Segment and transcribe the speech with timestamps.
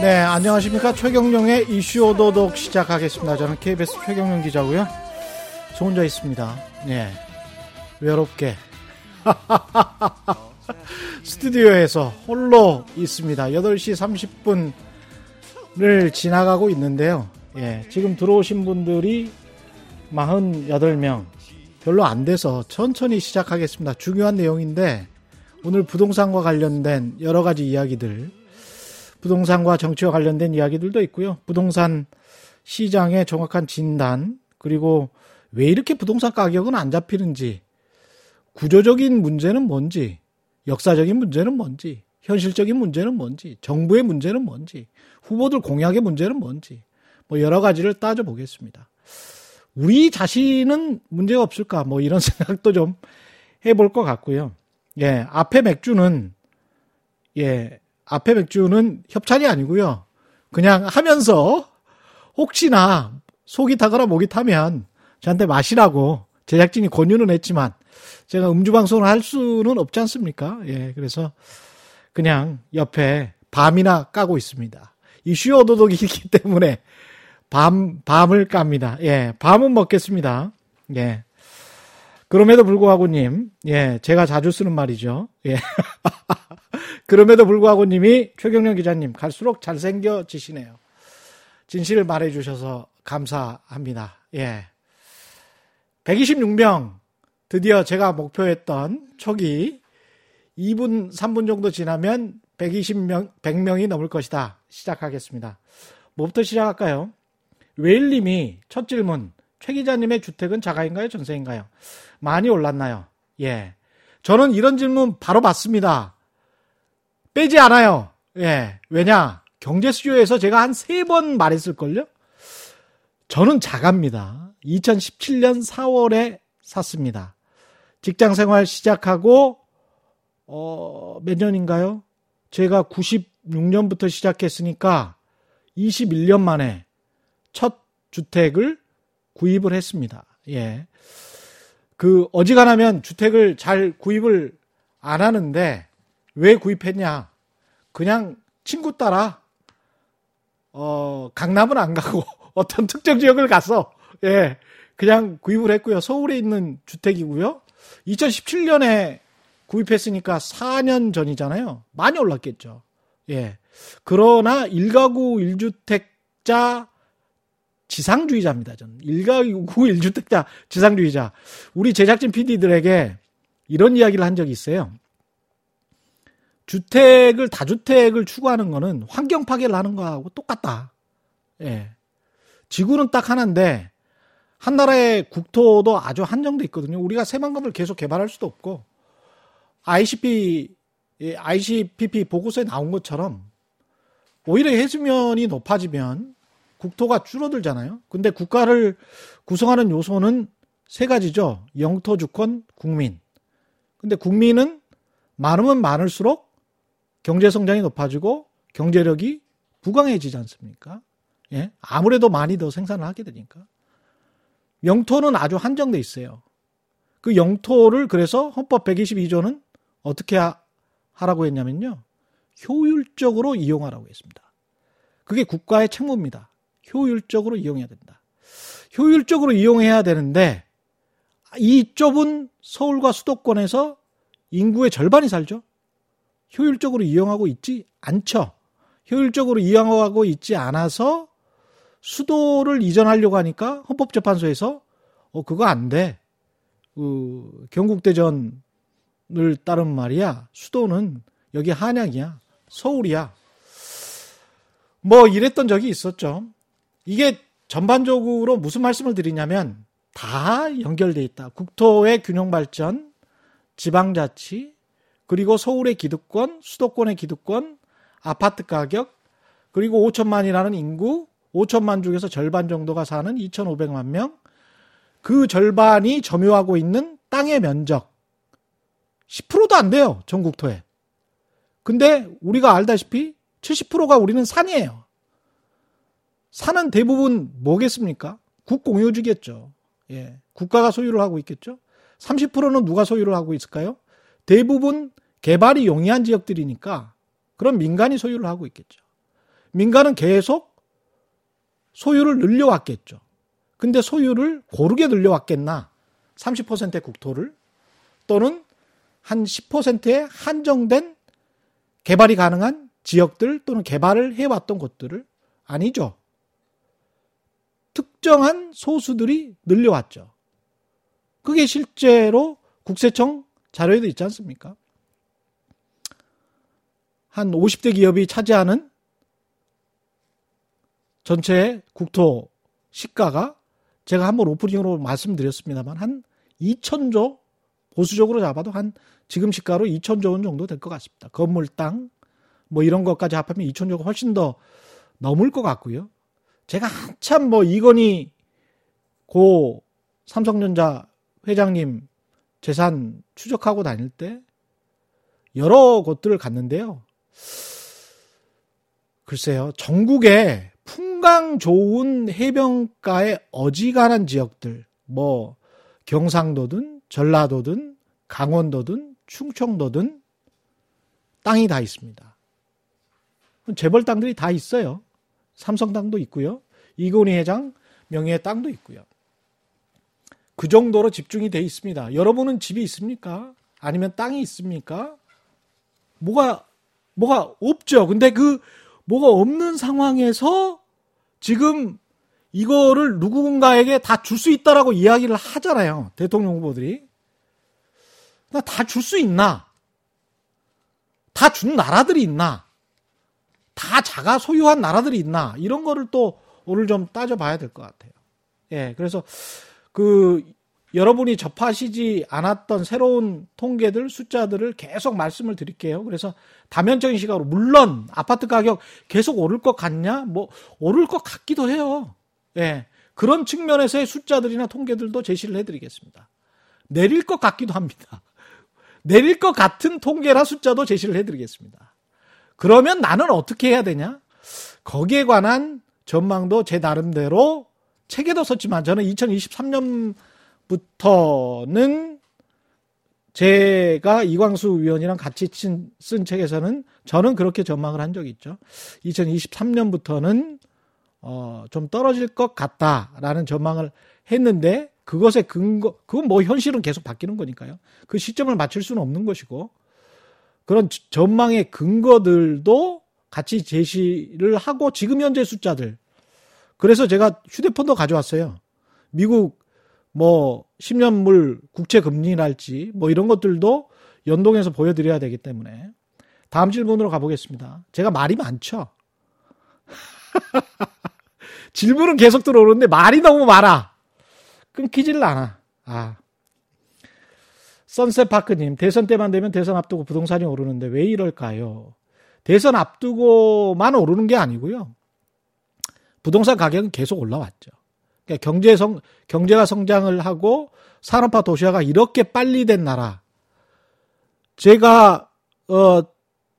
[0.00, 0.92] 네, 안녕하십니까.
[0.92, 3.36] 최경령의 이슈 오도독 시작하겠습니다.
[3.36, 4.86] 저는 KBS 최경령 기자고요.
[5.78, 6.56] 저 혼자 있습니다.
[6.86, 7.10] 네.
[8.00, 8.56] 외롭게.
[11.22, 13.46] 스튜디오에서 홀로 있습니다.
[13.50, 14.72] 8시
[15.76, 17.28] 30분을 지나가고 있는데요.
[17.56, 19.30] 예, 지금 들어오신 분들이
[20.12, 21.24] 48명.
[21.84, 23.94] 별로 안 돼서 천천히 시작하겠습니다.
[23.94, 25.06] 중요한 내용인데
[25.64, 28.43] 오늘 부동산과 관련된 여러 가지 이야기들
[29.24, 31.38] 부동산과 정치와 관련된 이야기들도 있고요.
[31.46, 32.04] 부동산
[32.64, 35.08] 시장의 정확한 진단, 그리고
[35.50, 37.62] 왜 이렇게 부동산 가격은 안 잡히는지,
[38.52, 40.18] 구조적인 문제는 뭔지,
[40.66, 44.88] 역사적인 문제는 뭔지, 현실적인 문제는 뭔지, 정부의 문제는 뭔지,
[45.22, 46.82] 후보들 공약의 문제는 뭔지,
[47.26, 48.90] 뭐 여러 가지를 따져보겠습니다.
[49.74, 51.84] 우리 자신은 문제가 없을까?
[51.84, 52.94] 뭐 이런 생각도 좀
[53.64, 54.52] 해볼 것 같고요.
[55.00, 56.34] 예, 앞에 맥주는,
[57.38, 60.04] 예, 앞에 맥주는 협찬이 아니고요.
[60.52, 61.68] 그냥 하면서
[62.36, 63.12] 혹시나
[63.46, 64.86] 속이 타거나 목이 타면
[65.20, 67.72] 저한테 마시라고 제작진이 권유는 했지만
[68.26, 70.58] 제가 음주 방송을 할 수는 없지 않습니까?
[70.66, 71.32] 예, 그래서
[72.12, 74.94] 그냥 옆에 밤이나 까고 있습니다.
[75.24, 76.78] 이슈 어도독이기 때문에
[77.50, 78.98] 밤 밤을 깝니다.
[79.00, 80.52] 예, 밤은 먹겠습니다.
[80.96, 81.24] 예.
[82.28, 85.28] 그럼에도 불구하고 님, 예, 제가 자주 쓰는 말이죠.
[85.46, 85.56] 예.
[87.14, 90.80] 그럼에도 불구하고 님이 최경련 기자님 갈수록 잘생겨지시네요.
[91.68, 94.16] 진실을 말해주셔서 감사합니다.
[94.34, 94.66] 예.
[96.02, 96.94] 126명
[97.48, 99.80] 드디어 제가 목표했던 초기
[100.58, 104.58] 2분, 3분 정도 지나면 120명, 100명이 넘을 것이다.
[104.68, 105.60] 시작하겠습니다.
[106.14, 107.12] 뭐부터 시작할까요?
[107.76, 109.30] 웨일님이 첫 질문.
[109.60, 111.06] 최 기자님의 주택은 자가인가요?
[111.06, 111.66] 전세인가요?
[112.18, 113.06] 많이 올랐나요?
[113.40, 113.74] 예.
[114.24, 116.13] 저는 이런 질문 바로 받습니다.
[117.34, 118.10] 빼지 않아요.
[118.38, 118.80] 예.
[118.90, 119.42] 왜냐?
[119.60, 122.06] 경제 수요에서 제가 한 세 번 말했을걸요?
[123.28, 124.52] 저는 자갑니다.
[124.64, 127.34] 2017년 4월에 샀습니다.
[128.02, 129.58] 직장 생활 시작하고,
[130.46, 132.02] 어, 몇 년인가요?
[132.50, 135.16] 제가 96년부터 시작했으니까
[135.76, 136.84] 21년 만에
[137.52, 137.78] 첫
[138.10, 138.78] 주택을
[139.34, 140.24] 구입을 했습니다.
[140.50, 140.86] 예.
[141.96, 144.52] 그, 어지간하면 주택을 잘 구입을
[145.00, 145.86] 안 하는데,
[146.34, 147.30] 왜 구입했냐?
[147.94, 148.34] 그냥
[148.64, 149.40] 친구 따라
[150.72, 153.92] 어, 강남은 안 가고 어떤 특정 지역을 가서
[154.24, 154.58] 예,
[154.96, 156.00] 그냥 구입을 했고요.
[156.00, 157.62] 서울에 있는 주택이고요.
[158.08, 159.20] 2017년에
[159.66, 161.84] 구입했으니까 4년 전이잖아요.
[161.92, 162.82] 많이 올랐겠죠.
[163.30, 163.58] 예.
[164.02, 165.38] 그러나 1가구
[166.44, 166.88] 1주택자
[167.86, 168.74] 지상주의자입니다.
[168.74, 171.30] 저는 1가구 1주택자 지상주의자.
[171.74, 173.18] 우리 제작진 PD들에게
[173.68, 174.90] 이런 이야기를 한 적이 있어요.
[176.66, 180.92] 주택을 다주택을 추구하는 거는 환경 파괴를 하는 거하고 똑같다.
[181.60, 181.90] 예.
[182.68, 183.90] 지구는 딱 하나인데
[184.58, 186.98] 한 나라의 국토도 아주 한정돼 있거든요.
[187.00, 188.82] 우리가 새만금을 계속 개발할 수도 없고
[189.82, 190.74] ICP
[191.36, 193.44] ICPP 보고서에 나온 것처럼
[194.46, 196.34] 오히려 해수면이 높아지면
[196.78, 198.00] 국토가 줄어들잖아요.
[198.08, 198.96] 근데 국가를
[199.44, 200.48] 구성하는 요소는
[200.88, 201.64] 세 가지죠.
[201.78, 203.20] 영토 주권 국민.
[203.96, 204.80] 근데 국민은
[205.36, 206.53] 많으면 많을수록
[207.24, 209.40] 경제 성장이 높아지고 경제력이
[209.80, 211.00] 부강해지지 않습니까?
[211.52, 211.72] 예?
[211.80, 213.66] 아무래도 많이 더 생산을 하게 되니까.
[214.84, 216.42] 영토는 아주 한정돼 있어요.
[217.20, 219.62] 그 영토를 그래서 헌법 122조는
[220.02, 220.56] 어떻게 하
[221.20, 222.02] 라고 했냐면요.
[222.68, 224.42] 효율적으로 이용하라고 했습니다.
[225.24, 226.50] 그게 국가의 책무입니다.
[226.92, 228.20] 효율적으로 이용해야 된다.
[228.98, 230.64] 효율적으로 이용해야 되는데
[231.56, 233.96] 이 좁은 서울과 수도권에서
[234.50, 235.62] 인구의 절반이 살죠.
[236.56, 238.52] 효율적으로 이용하고 있지 않죠.
[239.10, 241.28] 효율적으로 이용하고 있지 않아서
[242.00, 244.82] 수도를 이전하려고 하니까 헌법재판소에서
[245.32, 246.18] 어 그거 안 돼.
[246.94, 248.52] 그 경국대전을
[249.64, 250.48] 따른 말이야.
[250.52, 251.22] 수도는
[251.54, 252.40] 여기 한양이야.
[252.68, 253.34] 서울이야.
[255.00, 256.44] 뭐 이랬던 적이 있었죠.
[257.04, 257.38] 이게
[257.68, 261.50] 전반적으로 무슨 말씀을 드리냐면 다 연결돼 있다.
[261.50, 263.12] 국토의 균형 발전,
[263.76, 264.73] 지방자치,
[265.26, 267.78] 그리고 서울의 기득권, 수도권의 기득권,
[268.20, 269.18] 아파트 가격,
[269.72, 274.36] 그리고 5천만이라는 인구, 5천만 중에서 절반 정도가 사는 2,500만 명,
[275.20, 278.12] 그 절반이 점유하고 있는 땅의 면적
[279.28, 280.22] 10%도 안 돼요.
[280.26, 280.82] 전국토에.
[281.82, 285.04] 근데 우리가 알다시피 70%가 우리는 산이에요.
[286.50, 288.38] 산은 대부분 뭐겠습니까?
[288.64, 289.72] 국공유지겠죠.
[290.10, 290.38] 예.
[290.52, 291.78] 국가가 소유를 하고 있겠죠.
[292.18, 293.96] 30%는 누가 소유를 하고 있을까요?
[294.46, 295.10] 대부분
[295.42, 297.14] 개발이 용이한 지역들이니까
[297.56, 299.02] 그런 민간이 소유를 하고 있겠죠.
[299.72, 300.74] 민간은 계속
[301.92, 303.20] 소유를 늘려왔겠죠.
[303.76, 305.90] 근데 소유를 고르게 늘려왔겠나?
[306.36, 307.54] 30%의 국토를
[308.26, 308.64] 또는
[309.20, 311.16] 한 10%의 한정된
[312.04, 315.24] 개발이 가능한 지역들 또는 개발을 해왔던 곳들을
[315.64, 316.16] 아니죠.
[317.94, 320.30] 특정한 소수들이 늘려왔죠.
[321.42, 323.44] 그게 실제로 국세청
[323.74, 324.76] 자료에도 있지 않습니까?
[327.28, 328.90] 한 50대 기업이 차지하는
[331.24, 332.48] 전체 국토
[332.90, 333.56] 시가가
[334.04, 336.22] 제가 한번 오프닝으로 말씀드렸습니다만 한
[336.60, 337.38] 2천조
[337.90, 338.92] 보수적으로 잡아도 한
[339.28, 341.28] 지금 시가로 2천조 원 정도 될 것 같습니다.
[341.28, 342.10] 건물 땅
[342.68, 344.56] 뭐 이런 것까지 합하면 2천조가 훨씬 더
[345.18, 346.10] 넘을 것 같고요.
[346.66, 348.30] 제가 한참 뭐 이건희
[349.26, 349.82] 고
[350.26, 351.06] 삼성전자
[351.46, 352.08] 회장님
[352.64, 354.40] 재산 추적하고 다닐 때
[355.54, 357.02] 여러 곳들을 갔는데요.
[359.26, 365.56] 글쎄요, 전국에 풍광 좋은 해변가에 어지간한 지역들, 뭐
[366.06, 370.22] 경상도든 전라도든 강원도든 충청도든
[371.42, 372.36] 땅이 다 있습니다.
[373.76, 375.02] 재벌 땅들이 다 있어요.
[375.54, 376.62] 삼성 땅도 있고요.
[376.96, 377.74] 이건희 회장
[378.08, 379.04] 명예의 땅도 있고요.
[380.56, 382.14] 그 정도로 집중이 돼 있습니다.
[382.14, 383.52] 여러분은 집이 있습니까?
[383.80, 385.16] 아니면 땅이 있습니까?
[386.18, 386.64] 뭐가
[387.14, 388.06] 뭐가 없죠.
[388.06, 388.60] 근데 그
[389.04, 390.80] 뭐가 없는 상황에서
[391.40, 391.98] 지금
[392.52, 396.12] 이거를 누군가에게 다 줄 수 있다라고 이야기를 하잖아요.
[396.16, 397.02] 대통령 후보들이.
[398.52, 399.66] 나 다 줄 수 있나?
[401.32, 402.64] 다 준 나라들이 있나?
[403.74, 405.54] 다 자가 소유한 나라들이 있나?
[405.58, 408.12] 이런 거를 또 오늘 좀 따져봐야 될 것 같아요.
[408.70, 409.24] 예, 그래서
[409.94, 410.42] 그
[410.92, 416.04] 여러분이 접하시지 않았던 새로운 통계들, 숫자들을 계속 말씀을 드릴게요.
[416.04, 416.34] 그래서
[416.68, 420.24] 다면적인 시각으로, 물론 아파트 가격 계속 오를 것 같냐?
[420.26, 420.48] 뭐,
[420.80, 422.14] 오를 것 같기도 해요.
[422.56, 422.86] 예.
[423.14, 426.28] 그런 측면에서의 숫자들이나 통계들도 제시를 해드리겠습니다.
[426.88, 428.22] 내릴 것 같기도 합니다.
[429.02, 431.94] 내릴 것 같은 통계나 숫자도 제시를 해드리겠습니다.
[432.56, 434.20] 그러면 나는 어떻게 해야 되냐?
[434.82, 437.66] 거기에 관한 전망도 제 나름대로
[438.08, 440.14] 책에도 썼지만 저는 2023년
[440.68, 442.20] 부터는
[443.32, 448.58] 제가 이광수 위원이랑 같이 쓴 책에서는 저는 그렇게 전망을 한 적이 있죠.
[449.04, 450.60] 2023년부터는
[451.20, 453.90] 어, 좀 떨어질 것 같다라는 전망을
[454.30, 457.78] 했는데 그것의 근거, 그건 뭐 현실은 계속 바뀌는 거니까요.
[458.06, 459.70] 그 시점을 맞출 수는 없는 것이고
[460.64, 465.98] 그런 전망의 근거들도 같이 제시를 하고 지금 현재 숫자들.
[466.84, 468.56] 그래서 제가 휴대폰도 가져왔어요.
[469.10, 469.58] 미국
[470.12, 473.88] 뭐 10년물 국채 금리랄지 뭐 이런 것들도
[474.26, 475.88] 연동해서 보여드려야 되기 때문에
[476.50, 477.84] 다음 질문으로 가보겠습니다.
[477.92, 478.88] 제가 말이 많죠.
[481.72, 483.90] 질문은 계속 들어오는데 말이 너무 많아.
[484.72, 485.56] 끊기질 않아.
[485.86, 486.16] 아.
[487.86, 491.94] 선셋파크님, 대선 때만 되면 대선 앞두고 부동산이 오르는데 왜 이럴까요?
[492.44, 494.94] 대선 앞두고만 오르는 게 아니고요.
[496.24, 497.70] 부동산 가격은 계속 올라왔죠.
[498.24, 500.70] 그러니까 경제 성, 경제가 성장을 하고
[501.02, 503.20] 산업화 도시화가 이렇게 빨리 된 나라.
[504.56, 505.28] 제가,
[505.68, 506.02] 어,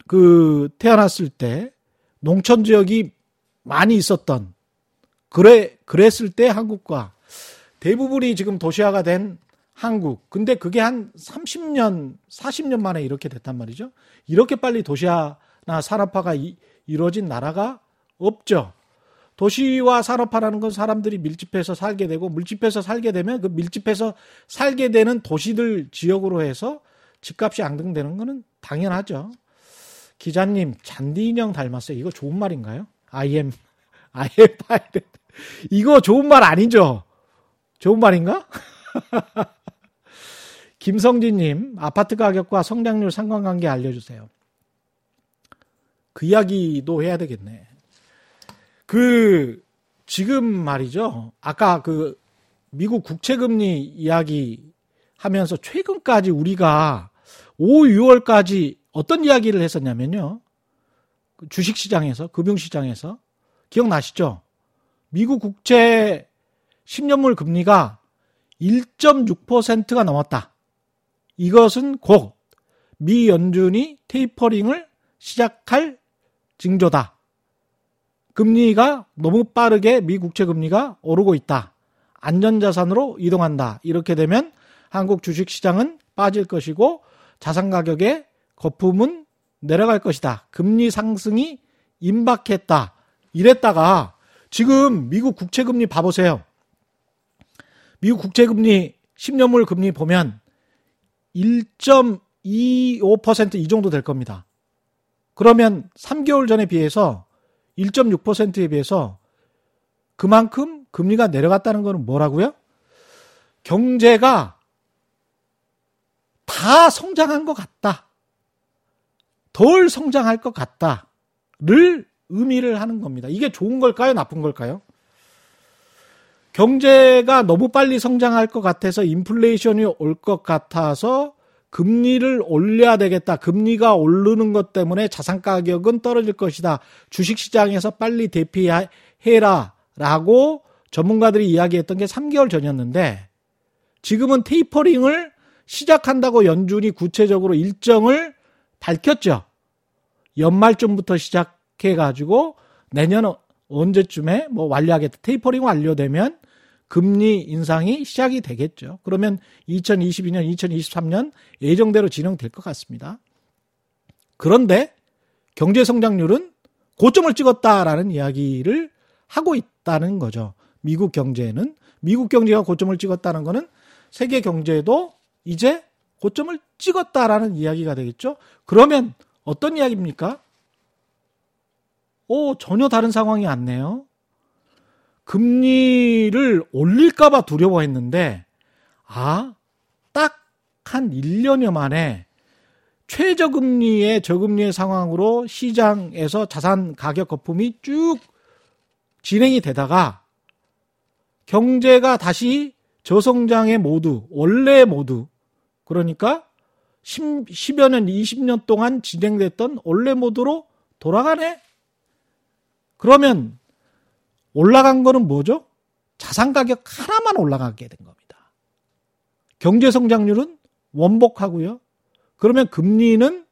[0.07, 1.71] 그, 태어났을 때
[2.19, 3.11] 농촌 지역이
[3.63, 4.53] 많이 있었던,
[5.29, 7.13] 그래, 그랬을 때 한국과
[7.79, 9.39] 대부분이 지금 도시화가 된
[9.73, 10.29] 한국.
[10.29, 13.91] 근데 그게 한 30년, 40년 만에 이렇게 됐단 말이죠.
[14.27, 16.55] 이렇게 빨리 도시화나 산업화가 이,
[16.85, 17.79] 이루어진 나라가
[18.19, 18.73] 없죠.
[19.35, 24.13] 도시와 산업화라는 건 사람들이 밀집해서 살게 되고 밀집해서 살게 되면 그 밀집해서
[24.47, 26.81] 살게 되는 도시들 지역으로 해서
[27.21, 29.31] 집값이 앙등되는 거는 당연하죠.
[30.17, 31.97] 기자님 잔디 인형 닮았어요.
[31.97, 32.87] 이거 좋은 말인가요?
[33.11, 33.51] I am
[34.13, 35.01] I am pilot.
[35.69, 37.03] 이거 좋은 말 아니죠?
[37.79, 38.47] 좋은 말인가?
[40.79, 44.29] 김성진님 아파트 가격과 성장률 상관관계 알려주세요.
[46.13, 47.67] 그 이야기도 해야 되겠네.
[48.85, 49.63] 그
[50.05, 51.31] 지금 말이죠.
[51.41, 52.19] 아까 그
[52.69, 54.71] 미국 국채금리 이야기
[55.17, 57.09] 하면서 최근까지 우리가
[57.57, 60.41] 5, 6월까지 어떤 이야기를 했었냐면요.
[61.37, 63.19] 그 주식시장에서, 금융시장에서.
[63.69, 64.41] 기억나시죠?
[65.09, 66.29] 미국 국채
[66.85, 67.99] 10년물 금리가
[68.61, 70.53] 1.6%가 넘었다.
[71.37, 72.35] 이것은 곧
[72.97, 74.87] 미 연준이 테이퍼링을
[75.19, 75.99] 시작할
[76.57, 77.14] 징조다.
[78.35, 81.73] 금리가 너무 빠르게 미 국채 금리가 오르고 있다.
[82.21, 83.79] 안전자산으로 이동한다.
[83.81, 84.51] 이렇게 되면
[84.89, 87.01] 한국 주식 시장은 빠질 것이고
[87.39, 88.25] 자산 가격의
[88.55, 89.25] 거품은
[89.59, 90.47] 내려갈 것이다.
[90.51, 91.59] 금리 상승이
[91.99, 92.93] 임박했다.
[93.33, 94.15] 이랬다가
[94.49, 96.41] 지금 미국 국채금리 봐보세요.
[97.99, 100.39] 미국 국채금리 10년물 금리 보면
[101.35, 104.45] 1.25%이 정도 될 겁니다.
[105.33, 107.24] 그러면 3개월 전에 비해서
[107.77, 109.19] 1.6%에 비해서
[110.15, 112.53] 그만큼 금리가 내려갔다는 것은 뭐라고요?
[113.63, 114.57] 경제가
[116.45, 118.07] 다 성장한 것 같다.
[119.51, 121.07] 덜 성장할 것 같다
[121.59, 123.27] 를 의미를 하는 겁니다.
[123.29, 124.13] 이게 좋은 걸까요?
[124.13, 124.81] 나쁜 걸까요?
[126.53, 131.34] 경제가 너무 빨리 성장할 것 같아서 인플레이션이 올 것 같아서
[131.75, 133.35] 금리를 올려야 되겠다.
[133.35, 136.79] 금리가 오르는 것 때문에 자산 가격은 떨어질 것이다.
[137.09, 139.73] 주식 시장에서 빨리 대피해라.
[139.97, 143.27] 라고 전문가들이 이야기했던 게 3개월 전이었는데
[144.01, 145.33] 지금은 테이퍼링을
[145.65, 148.33] 시작한다고 연준이 구체적으로 일정을
[148.79, 149.43] 밝혔죠.
[150.37, 152.55] 연말쯤부터 시작해가지고
[152.91, 153.33] 내년
[153.67, 155.17] 언제쯤에 뭐 완료하겠다.
[155.21, 156.37] 테이퍼링 완료되면
[156.87, 158.99] 금리 인상이 시작이 되겠죠.
[159.03, 163.19] 그러면 2022년, 2023년 예정대로 진행될 것 같습니다.
[164.37, 164.93] 그런데
[165.55, 166.51] 경제 성장률은
[166.97, 168.91] 고점을 찍었다라는 이야기를
[169.27, 170.53] 하고 있다는 거죠.
[170.81, 173.67] 미국 경제는 미국 경제가 고점을 찍었다는 거는
[174.11, 175.13] 세계 경제도
[175.43, 175.83] 이제
[176.21, 178.37] 고점을 찍었다라는 이야기가 되겠죠.
[178.65, 179.13] 그러면
[179.43, 180.41] 어떤 이야기입니까?
[182.27, 184.05] 오, 전혀 다른 상황이 왔네요.
[185.25, 188.45] 금리를 올릴까봐 두려워했는데,
[189.05, 189.53] 아,
[190.13, 190.45] 딱
[190.85, 192.25] 한 1년여 만에
[193.07, 198.17] 최저금리의 저금리의 상황으로 시장에서 자산 가격 거품이 쭉
[199.21, 200.23] 진행이 되다가
[201.45, 205.27] 경제가 다시 저성장의 모두, 원래 모두,
[205.83, 206.47] 그러니까
[207.03, 210.65] 10, 10여 년, 20년 동안 진행됐던 원래 모드로
[210.97, 211.61] 돌아가네?
[212.97, 213.59] 그러면
[214.55, 215.65] 올라간 거는 뭐죠?
[216.17, 218.51] 자산 가격 하나만 올라가게 된 겁니다.
[219.59, 220.57] 경제 성장률은
[220.93, 221.79] 원복하고요.
[222.37, 223.45] 그러면 금리는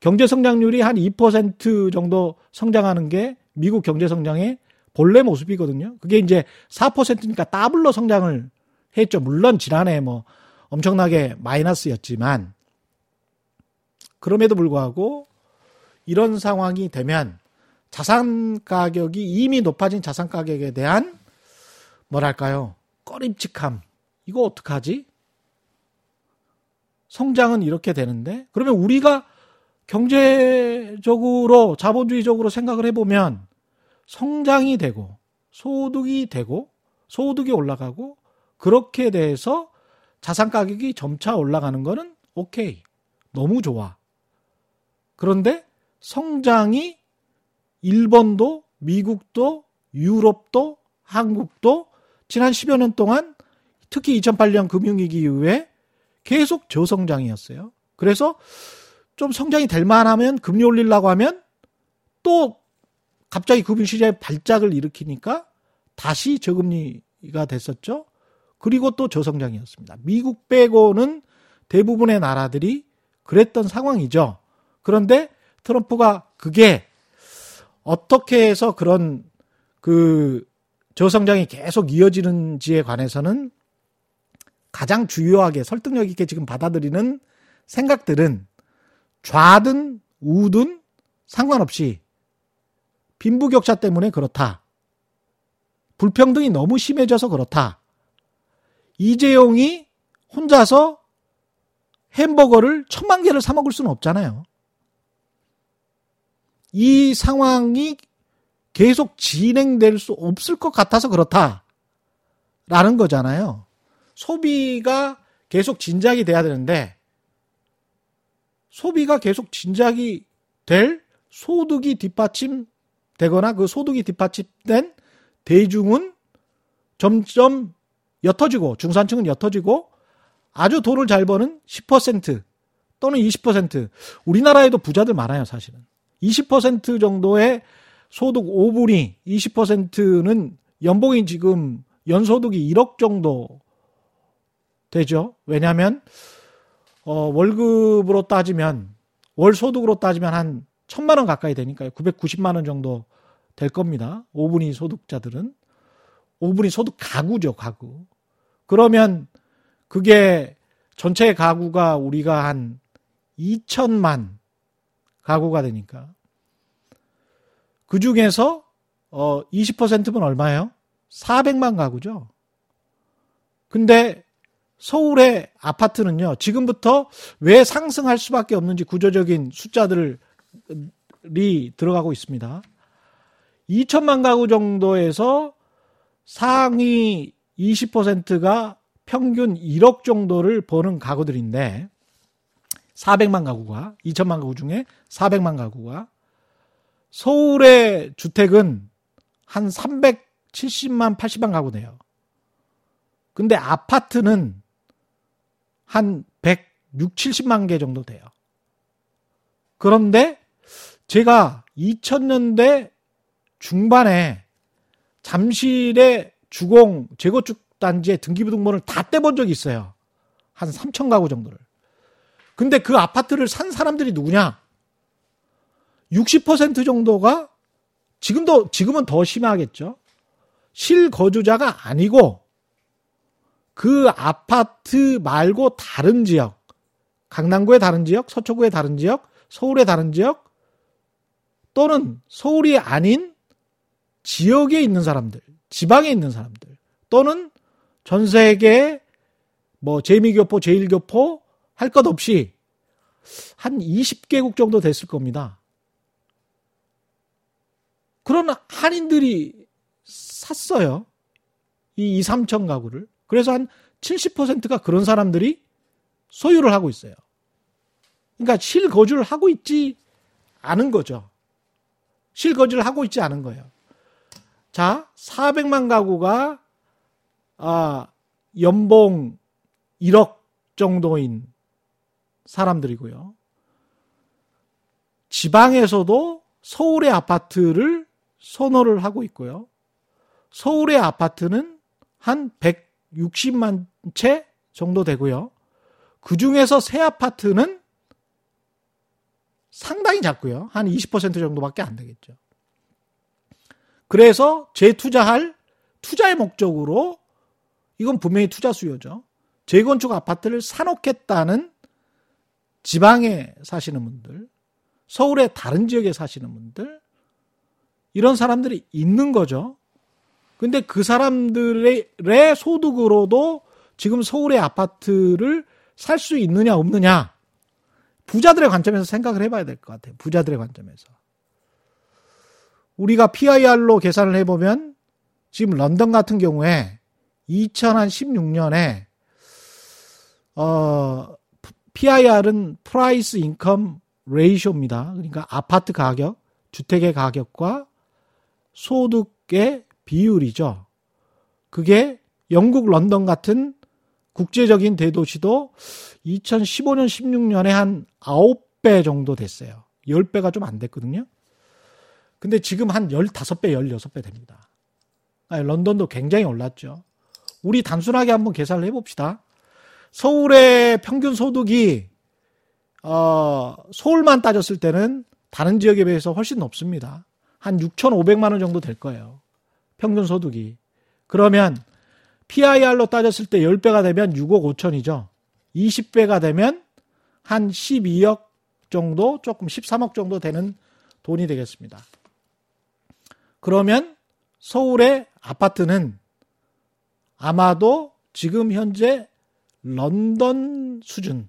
[0.00, 4.58] 경제 성장률이 한 2% 정도 성장하는 게 미국 경제 성장의
[4.92, 5.96] 본래 모습이거든요.
[6.00, 8.50] 그게 이제 4%니까 더블로 성장을
[8.96, 9.20] 했죠.
[9.20, 10.24] 물론 지난해 뭐
[10.68, 12.52] 엄청나게 마이너스였지만
[14.18, 15.26] 그럼에도 불구하고
[16.06, 17.38] 이런 상황이 되면
[17.94, 21.16] 자산 가격이 이미 높아진 자산 가격에 대한
[22.08, 22.74] 뭐랄까요?
[23.04, 23.82] 꺼림칙함.
[24.26, 25.06] 이거 어떡하지?
[27.06, 29.24] 성장은 이렇게 되는데 그러면 우리가
[29.86, 33.46] 경제적으로 자본주의적으로 생각을 해보면
[34.08, 35.16] 성장이 되고
[35.52, 36.70] 소득이 되고
[37.06, 38.16] 소득이 올라가고
[38.56, 39.70] 그렇게 돼서
[40.20, 42.82] 자산 가격이 점차 올라가는 거는 오케이.
[43.30, 43.96] 너무 좋아.
[45.14, 45.64] 그런데
[46.00, 47.03] 성장이
[47.84, 51.86] 일본도 미국도 유럽도 한국도
[52.28, 53.34] 지난 10여 년 동안
[53.90, 55.68] 특히 2008년 금융위기 이후에
[56.24, 57.72] 계속 저성장이었어요.
[57.96, 58.36] 그래서
[59.16, 61.42] 좀 성장이 될 만하면 금리 올리려고 하면
[62.22, 62.56] 또
[63.28, 65.46] 갑자기 금융시장에 발작을 일으키니까
[65.94, 68.06] 다시 저금리가 됐었죠.
[68.58, 69.96] 그리고 또 저성장이었습니다.
[70.00, 71.20] 미국 빼고는
[71.68, 72.86] 대부분의 나라들이
[73.24, 74.38] 그랬던 상황이죠.
[74.80, 75.28] 그런데
[75.62, 76.86] 트럼프가 그게
[77.84, 79.24] 어떻게 해서 그런
[79.80, 80.44] 그
[80.94, 83.50] 저성장이 계속 이어지는지에 관해서는
[84.72, 87.20] 가장 주요하게 설득력 있게 지금 받아들이는
[87.66, 88.46] 생각들은
[89.22, 90.82] 좌든 우든
[91.26, 92.00] 상관없이
[93.18, 94.62] 빈부격차 때문에 그렇다.
[95.98, 97.80] 불평등이 너무 심해져서 그렇다.
[98.98, 99.86] 이재용이
[100.34, 100.98] 혼자서
[102.14, 104.44] 햄버거를 천만 개를 사 먹을 수는 없잖아요.
[106.76, 107.96] 이 상황이
[108.72, 111.62] 계속 진행될 수 없을 것 같아서 그렇다.
[112.66, 113.64] 라는 거잖아요.
[114.16, 116.96] 소비가 계속 진작이 돼야 되는데,
[118.70, 120.24] 소비가 계속 진작이
[120.66, 122.66] 될 소득이 뒷받침
[123.18, 124.94] 되거나 그 소득이 뒷받침된
[125.44, 126.12] 대중은
[126.98, 127.72] 점점
[128.24, 129.90] 옅어지고, 중산층은 옅어지고,
[130.52, 132.42] 아주 돈을 잘 버는 10%
[132.98, 133.90] 또는 20%
[134.24, 135.86] 우리나라에도 부자들 많아요, 사실은.
[136.24, 137.62] 20% 정도의
[138.10, 143.60] 소득 5분이 20%는 연봉이 지금 연소득이 1억 정도
[144.90, 145.34] 되죠.
[145.46, 146.00] 왜냐하면
[147.04, 148.94] 어, 월급으로 따지면
[149.36, 151.90] 월 소득으로 따지면 한 천만 원 가까이 되니까요.
[151.90, 153.04] 990만 원 정도
[153.56, 154.24] 될 겁니다.
[154.34, 155.54] 5분위 소득자들은
[156.40, 158.04] 5분위 소득 가구죠, 가구.
[158.66, 159.26] 그러면
[159.88, 160.56] 그게
[160.96, 162.80] 전체 가구가 우리가 한
[163.38, 164.28] 2천만
[165.24, 166.14] 가구가 되니까
[167.86, 168.64] 그 중에서
[169.10, 170.70] 어, 20%면 얼마예요?
[171.10, 172.28] 400만 가구죠.
[173.68, 174.24] 근데
[174.78, 177.08] 서울의 아파트는요, 지금부터
[177.40, 180.16] 왜 상승할 수밖에 없는지 구조적인 숫자들이
[181.76, 182.62] 들어가고 있습니다.
[183.70, 185.54] 2천만 가구 정도에서
[186.24, 191.88] 상위 20%가 평균 1억 정도를 버는 가구들인데,
[192.94, 196.08] 400만 가구가, 2천만 가구 중에 400만 가구가,
[197.10, 198.88] 서울의 주택은
[199.46, 201.98] 한 370만, 80만 가구네요.
[203.32, 204.62] 근데 아파트는
[205.84, 208.24] 한 160, 70만 개 정도 돼요.
[209.78, 210.38] 그런데
[211.06, 212.90] 제가 2000년대
[213.58, 214.44] 중반에
[215.22, 219.94] 잠실의 주공 재건축 단지의 등기부 등본을 다 떼본 적이 있어요.
[220.52, 221.58] 한 3천 가구 정도를.
[222.54, 224.60] 근데 그 아파트를 산 사람들이 누구냐?
[226.12, 227.48] 60% 정도가
[228.20, 229.96] 지금도 지금은 더 심하겠죠.
[230.72, 232.40] 실거주자가 아니고
[233.74, 236.62] 그 아파트 말고 다른 지역,
[237.28, 240.44] 강남구의 다른 지역, 서초구의 다른 지역, 서울의 다른 지역,
[241.74, 243.34] 또는 서울이 아닌
[244.22, 246.76] 지역에 있는 사람들, 지방에 있는 사람들,
[247.10, 247.50] 또는
[248.04, 249.00] 전 세계
[249.80, 251.42] 뭐 재미교포, 제일교포
[251.74, 252.52] 할 것 없이
[253.56, 255.58] 한 20개국 정도 됐을 겁니다.
[258.22, 259.66] 그런 한인들이
[260.04, 261.06] 샀어요.
[261.96, 263.06] 이 2, 3천 가구를.
[263.26, 263.68] 그래서 한
[264.00, 265.62] 70%가 그런 사람들이
[266.28, 267.14] 소유를 하고 있어요.
[268.36, 269.96] 그러니까 실거주를 하고 있지
[270.60, 271.30] 않은 거죠.
[272.34, 273.70] 실거주를 하고 있지 않은 거예요.
[274.72, 276.60] 자, 400만 가구가
[277.56, 278.08] 아,
[278.60, 279.38] 연봉
[280.00, 280.36] 1억
[280.76, 281.53] 정도인
[282.46, 283.34] 사람들이고요.
[285.28, 288.06] 지방에서도 서울의 아파트를
[288.38, 289.68] 선호를 하고 있고요.
[290.50, 291.78] 서울의 아파트는
[292.18, 295.50] 한 160만 채 정도 되고요.
[296.20, 297.80] 그 중에서 새 아파트는
[299.70, 300.68] 상당히 작고요.
[300.72, 302.34] 한 20% 정도밖에 안 되겠죠.
[304.06, 305.54] 그래서 재투자할
[306.00, 307.18] 투자의 목적으로
[307.98, 309.24] 이건 분명히 투자 수요죠.
[309.66, 311.73] 재건축 아파트를 사놓겠다는
[312.84, 314.48] 지방에 사시는 분들,
[315.08, 317.00] 서울의 다른 지역에 사시는 분들,
[318.12, 319.76] 이런 사람들이 있는 거죠.
[320.56, 323.62] 근데 그 사람들의 소득으로도
[323.96, 325.64] 지금 서울의 아파트를
[325.96, 327.34] 살 수 있느냐 없느냐
[328.26, 330.14] 부자들의 관점에서 생각을 해봐야 될 것 같아요.
[330.18, 331.06] 부자들의 관점에서.
[332.96, 334.94] 우리가 PIR로 계산을 해보면
[335.50, 337.00] 지금 런던 같은 경우에
[337.48, 339.06] 2016년에
[340.56, 341.34] 어
[341.94, 345.12] PIR은 price income ratio입니다.
[345.12, 346.40] 그러니까 아파트 가격,
[346.72, 347.86] 주택의 가격과
[348.72, 350.86] 소득의 비율이죠.
[351.70, 353.74] 그게 영국 런던 같은
[354.32, 355.72] 국제적인 대도시도
[356.26, 359.84] 2015년, 16년에 한 9배 정도 됐어요.
[360.08, 361.26] 10배가 좀 안 됐거든요.
[362.40, 364.68] 근데 지금 한 15배, 16배 됩니다.
[365.48, 367.04] 아니, 런던도 굉장히 올랐죠.
[367.62, 369.43] 우리 단순하게 한번 계산을 해봅시다.
[370.14, 372.08] 서울의 평균 소득이,
[373.02, 377.26] 어, 서울만 따졌을 때는 다른 지역에 비해서 훨씬 높습니다.
[377.58, 379.40] 한 6,500만 원 정도 될 거예요.
[379.96, 380.78] 평균 소득이.
[381.26, 381.76] 그러면
[382.46, 385.26] PIR로 따졌을 때 10배가 되면 6억 5천이죠.
[385.74, 386.84] 20배가 되면
[387.42, 388.44] 한 12억
[388.90, 390.76] 정도, 조금 13억 정도 되는
[391.24, 391.98] 돈이 되겠습니다.
[393.58, 394.14] 그러면
[394.60, 396.20] 서울의 아파트는
[397.36, 399.28] 아마도 지금 현재
[399.84, 401.46] 런던 수준의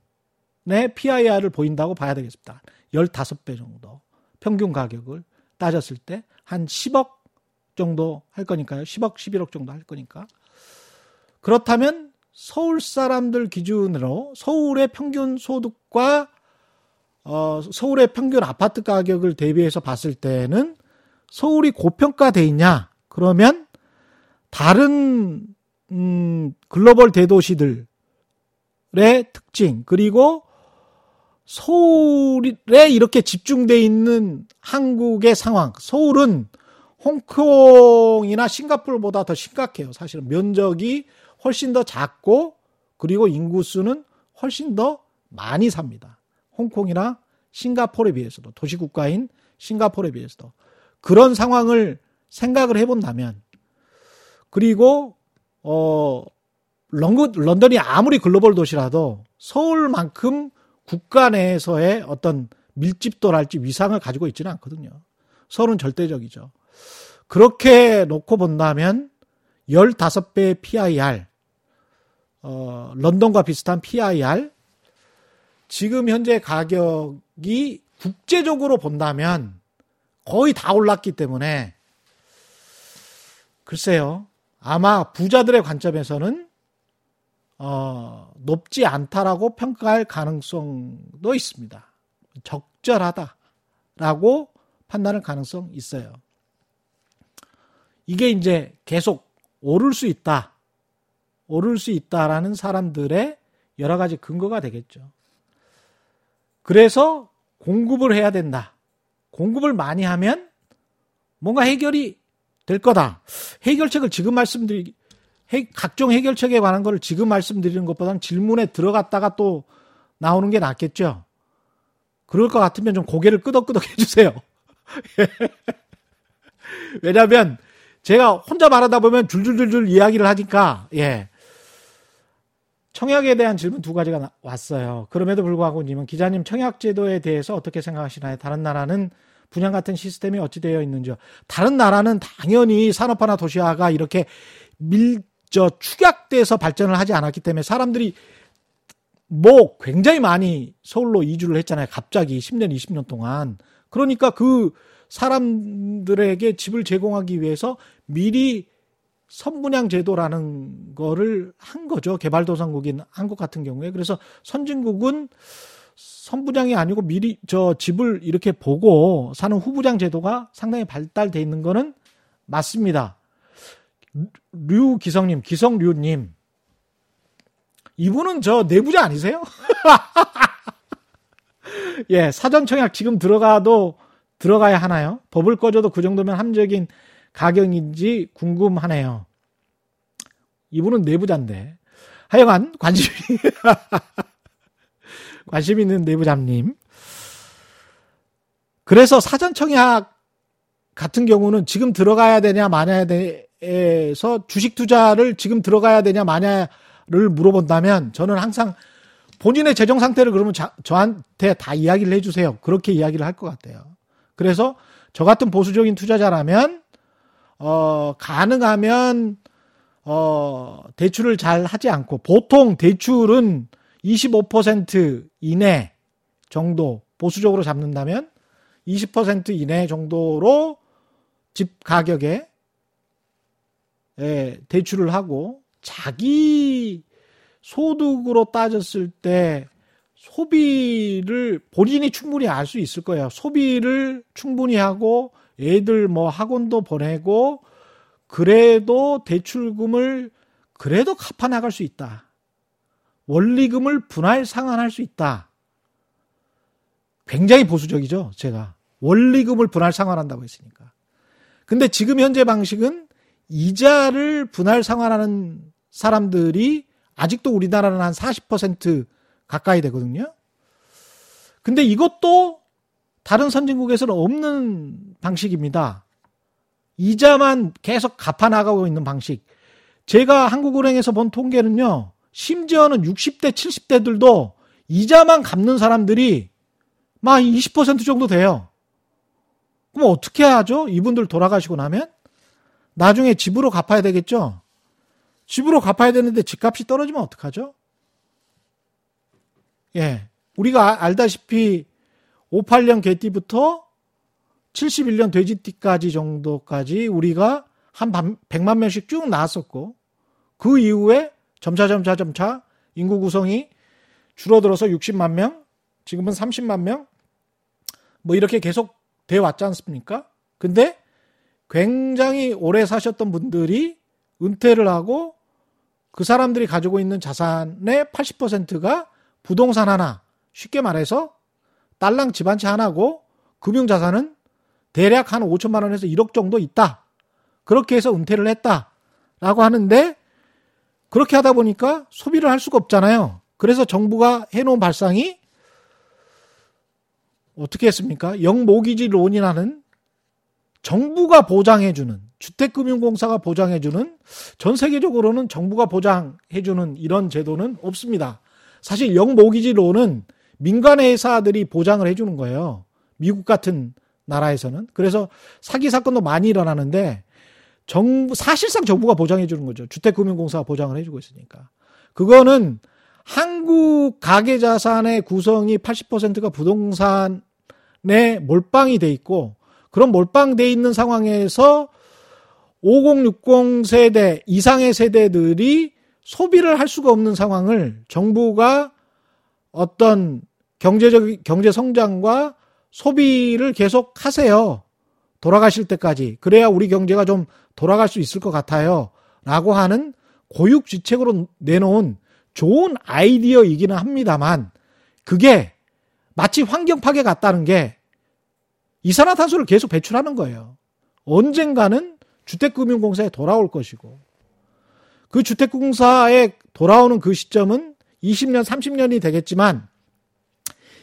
[0.96, 2.62] PIR을 보인다고 봐야 되겠습니다.
[2.94, 4.02] 15배 정도.
[4.40, 5.24] 평균 가격을
[5.58, 7.10] 따졌을 때 한 10억
[7.76, 8.84] 정도 할 거니까요.
[8.84, 10.26] 10억, 11억 정도 할 거니까.
[11.42, 16.30] 그렇다면 서울 사람들 기준으로 서울의 평균 소득과
[17.24, 20.76] 어, 서울의 평균 아파트 가격을 대비해서 봤을 때는
[21.32, 22.92] 서울이 고평가돼 있냐?
[23.10, 23.66] 그러면
[24.52, 25.48] 다른
[25.92, 27.88] 음, 글로벌 대도시들
[28.98, 30.44] 의 특징 그리고
[31.46, 35.74] 서울에 이렇게 집중돼 있는 한국의 상황.
[35.80, 36.48] 서울은
[37.04, 39.92] 홍콩이나 싱가폴보다 더 심각해요.
[39.94, 41.06] 사실은 면적이
[41.44, 42.56] 훨씬 더 작고
[42.98, 44.04] 그리고 인구수는
[44.42, 46.20] 훨씬 더 많이 삽니다.
[46.58, 47.20] 홍콩이나
[47.52, 49.30] 싱가폴에 비해서도 도시 국가인
[49.60, 50.52] 싱가폴에 비해서도
[51.00, 53.42] 그런 상황을 생각을 해본다면
[54.50, 55.16] 그리고
[55.62, 56.24] 어
[57.00, 60.52] 런던이 아무리 글로벌 도시라도 서울만큼
[60.86, 64.90] 국가 내에서의 어떤 밀집도랄지 위상을 가지고 있지는 않거든요.
[65.50, 66.52] 서울은 절대적이죠.
[67.28, 69.10] 그렇게 놓고 본다면
[69.70, 71.26] 15배 PIR,
[72.44, 74.52] 어, 런던과 비슷한 PIR,
[75.68, 79.60] 지금 현재 가격이 국제적으로 본다면
[80.24, 81.74] 거의 다 올랐기 때문에
[83.64, 84.28] 글쎄요.
[84.60, 86.48] 아마 부자들의 관점에서는
[87.58, 91.86] 어, 높지 않다라고 평가할 가능성도 있습니다.
[92.44, 93.36] 적절하다라고
[94.88, 96.14] 판단할 가능성 있어요.
[98.06, 100.54] 이게 이제 계속 오를 수 있다.
[101.48, 103.38] 오를 수 있다라는 사람들의
[103.80, 105.12] 여러 가지 근거가 되겠죠.
[106.62, 108.74] 그래서 공급을 해야 된다.
[109.32, 110.50] 공급을 많이 하면
[111.40, 112.20] 뭔가 해결이
[112.66, 113.22] 될 거다.
[113.64, 114.96] 해결책을 지금 말씀드리,
[115.64, 119.64] 각종 해결책에 관한 걸 지금 말씀드리는 것보다는 질문에 들어갔다가 또
[120.18, 121.24] 나오는 게 낫겠죠.
[122.26, 124.34] 그럴 것 같으면 좀 고개를 끄덕끄덕 해주세요.
[127.02, 127.58] 왜냐하면
[128.02, 131.30] 제가 혼자 말하다 보면 줄줄줄줄 이야기를 하니까 예.
[132.94, 135.08] 청약에 대한 질문 두 가지가 나, 왔어요.
[135.10, 138.38] 그럼에도 불구하고 님은 기자님 청약 제도에 대해서 어떻게 생각하시나요?
[138.38, 139.10] 다른 나라는
[139.50, 141.16] 분양 같은 시스템이 어찌 되어 있는지요?
[141.48, 144.26] 다른 나라는 당연히 산업화나 도시화가 이렇게
[144.78, 148.14] 밀, 저, 축약돼서 발전을 하지 않았기 때문에 사람들이
[149.28, 151.88] 뭐 굉장히 많이 서울로 이주를 했잖아요.
[151.90, 153.58] 갑자기 10년, 20년 동안.
[153.90, 154.72] 그러니까 그
[155.10, 158.68] 사람들에게 집을 제공하기 위해서 미리
[159.28, 162.18] 선분양 제도라는 거를 한 거죠.
[162.18, 163.92] 개발도상국인 한국 같은 경우에.
[163.92, 165.30] 그래서 선진국은
[165.96, 171.94] 선분양이 아니고 미리 저 집을 이렇게 보고 사는 후분양 제도가 상당히 발달돼 있는 거는
[172.46, 173.18] 맞습니다.
[174.52, 176.34] 류기성님, 기성류님.
[177.98, 179.44] 이분은 저 내부자 아니세요?
[182.10, 183.98] 예, 사전 청약 지금 들어가도
[184.40, 185.20] 들어가야 하나요?
[185.32, 186.88] 법을 꺼줘도 그 정도면 합리적인
[187.34, 189.26] 가격인지 궁금하네요.
[190.72, 191.78] 이분은 내부자인데.
[192.28, 193.16] 하여간 관심이
[195.48, 196.76] 관심 있는 내부자님.
[198.84, 200.16] 그래서 사전 청약
[200.96, 203.06] 같은 경우는 지금 들어가야 되냐 마냐
[203.62, 203.68] 에
[204.16, 208.76] 대해서 주식 투자를 지금 들어가야 되냐 마냐를 물어본다면 저는 항상
[209.40, 212.58] 본인의 재정 상태를 그러면 자, 저한테 다 이야기를 해주세요.
[212.62, 213.84] 그렇게 이야기를 할 것 같아요.
[214.36, 214.76] 그래서
[215.14, 216.82] 저 같은 보수적인 투자자라면
[217.58, 219.38] 어, 가능하면
[220.04, 223.68] 어, 대출을 잘 하지 않고 보통 대출은
[224.04, 225.94] 25% 이내
[226.50, 228.30] 정도 보수적으로 잡는다면
[228.88, 230.78] 20% 이내 정도로
[231.54, 232.48] 집 가격에
[234.20, 237.04] 예, 대출을 하고 자기
[237.62, 239.68] 소득으로 따졌을 때
[240.16, 243.30] 소비를 본인이 충분히 알 수 있을 거예요.
[243.30, 247.62] 소비를 충분히 하고 애들 뭐 학원도 보내고
[248.28, 250.32] 그래도 대출금을
[250.74, 252.26] 그래도 갚아 나갈 수 있다.
[253.28, 255.50] 원리금을 분할 상환할 수 있다.
[257.28, 258.76] 굉장히 보수적이죠, 제가.
[259.00, 260.92] 원리금을 분할 상환한다고 했으니까.
[261.66, 263.05] 근데 지금 현재 방식은
[263.50, 269.06] 이자를 분할 상환하는 사람들이 아직도 우리나라는 한 40%
[269.48, 270.34] 가까이 되거든요.
[271.62, 272.60] 근데 이것도
[273.24, 276.06] 다른 선진국에서는 없는 방식입니다.
[276.98, 279.46] 이자만 계속 갚아 나가고 있는 방식.
[280.06, 282.12] 제가 한국은행에서 본 통계는요.
[282.32, 284.54] 심지어는 60대, 70대들도
[284.88, 286.50] 이자만 갚는 사람들이
[287.22, 288.68] 막 20% 정도 돼요.
[289.94, 290.88] 그럼 어떻게 하죠?
[290.88, 292.12] 이분들 돌아가시고 나면?
[292.96, 294.62] 나중에 집으로 갚아야 되겠죠?
[295.46, 297.74] 집으로 갚아야 되는데 집값이 떨어지면 어떡하죠?
[299.96, 300.28] 예.
[300.58, 301.86] 우리가 알다시피
[302.52, 303.86] 58년 개띠부터
[304.74, 309.96] 71년 돼지띠까지 정도까지 우리가 한 100만 명씩 쭉 나왔었고
[310.58, 312.64] 그 이후에 점차 점차 점차
[312.96, 313.70] 인구 구성이
[314.36, 315.64] 줄어들어서 60만 명,
[316.04, 317.08] 지금은 30만 명,
[318.22, 318.96] 뭐 이렇게 계속
[319.28, 320.28] 돼 왔지 않습니까?
[320.58, 320.98] 근데
[321.70, 323.98] 굉장히 오래 사셨던 분들이
[324.42, 325.36] 은퇴를 하고
[326.12, 329.10] 그 사람들이 가지고 있는 자산의 80%가
[329.44, 330.22] 부동산 하나,
[330.54, 331.34] 쉽게 말해서
[332.00, 333.24] 딸랑 집 한 채 하나고
[333.60, 334.36] 금융 자산은
[334.94, 337.04] 대략 한 5천만 원에서 1억 정도 있다.
[337.64, 338.92] 그렇게 해서 은퇴를 했다.
[339.42, 340.16] 라고 하는데
[341.10, 343.42] 그렇게 하다 보니까 소비를 할 수가 없잖아요.
[343.58, 345.40] 그래서 정부가 해놓은 발상이
[347.58, 348.42] 어떻게 했습니까?
[348.42, 349.82] 영모기지 론이라는
[350.86, 354.18] 정부가 보장해주는 주택금융공사가 보장해주는
[354.60, 358.40] 전 세계적으로는 정부가 보장해주는 이런 제도는 없습니다.
[358.84, 360.26] 사실 영모기지 론은
[360.58, 362.86] 민간의 회사들이 보장을 해주는 거예요.
[363.18, 363.96] 미국 같은
[364.26, 364.88] 나라에서는.
[364.94, 365.28] 그래서
[365.60, 367.24] 사기 사건도 많이 일어나는데
[367.88, 369.88] 정부 사실상 정부가 보장해 주는 거죠.
[369.88, 371.68] 주택금융공사가 보장을 해주고 있으니까.
[372.14, 372.80] 그거는
[373.24, 377.40] 한국 가계 자산의 구성이 80%가 부동산에
[378.40, 379.55] 몰빵이 돼 있고
[379.96, 381.88] 그런 몰빵돼 있는 상황에서
[382.82, 388.92] 5060 세대 이상의 세대들이 소비를 할 수가 없는 상황을 정부가
[389.72, 390.42] 어떤
[390.80, 392.56] 경제적 경제 성장과
[392.92, 394.84] 소비를 계속 하세요.
[395.40, 396.40] 돌아가실 때까지.
[396.42, 397.46] 그래야 우리 경제가 좀
[397.78, 399.12] 돌아갈 수 있을 것 같아요.
[399.46, 400.14] 라고 하는
[400.50, 402.18] 고육지책으로 내놓은
[402.54, 404.72] 좋은 아이디어이기는 합니다만
[405.24, 405.72] 그게
[406.34, 407.96] 마치 환경 파괴 같다는 게
[409.06, 410.78] 이산화탄소를 계속 배출하는 거예요.
[411.26, 414.20] 언젠가는 주택금융공사에 돌아올 것이고
[415.30, 419.88] 그 주택공사에 돌아오는 그 시점은 20년, 30년이 되겠지만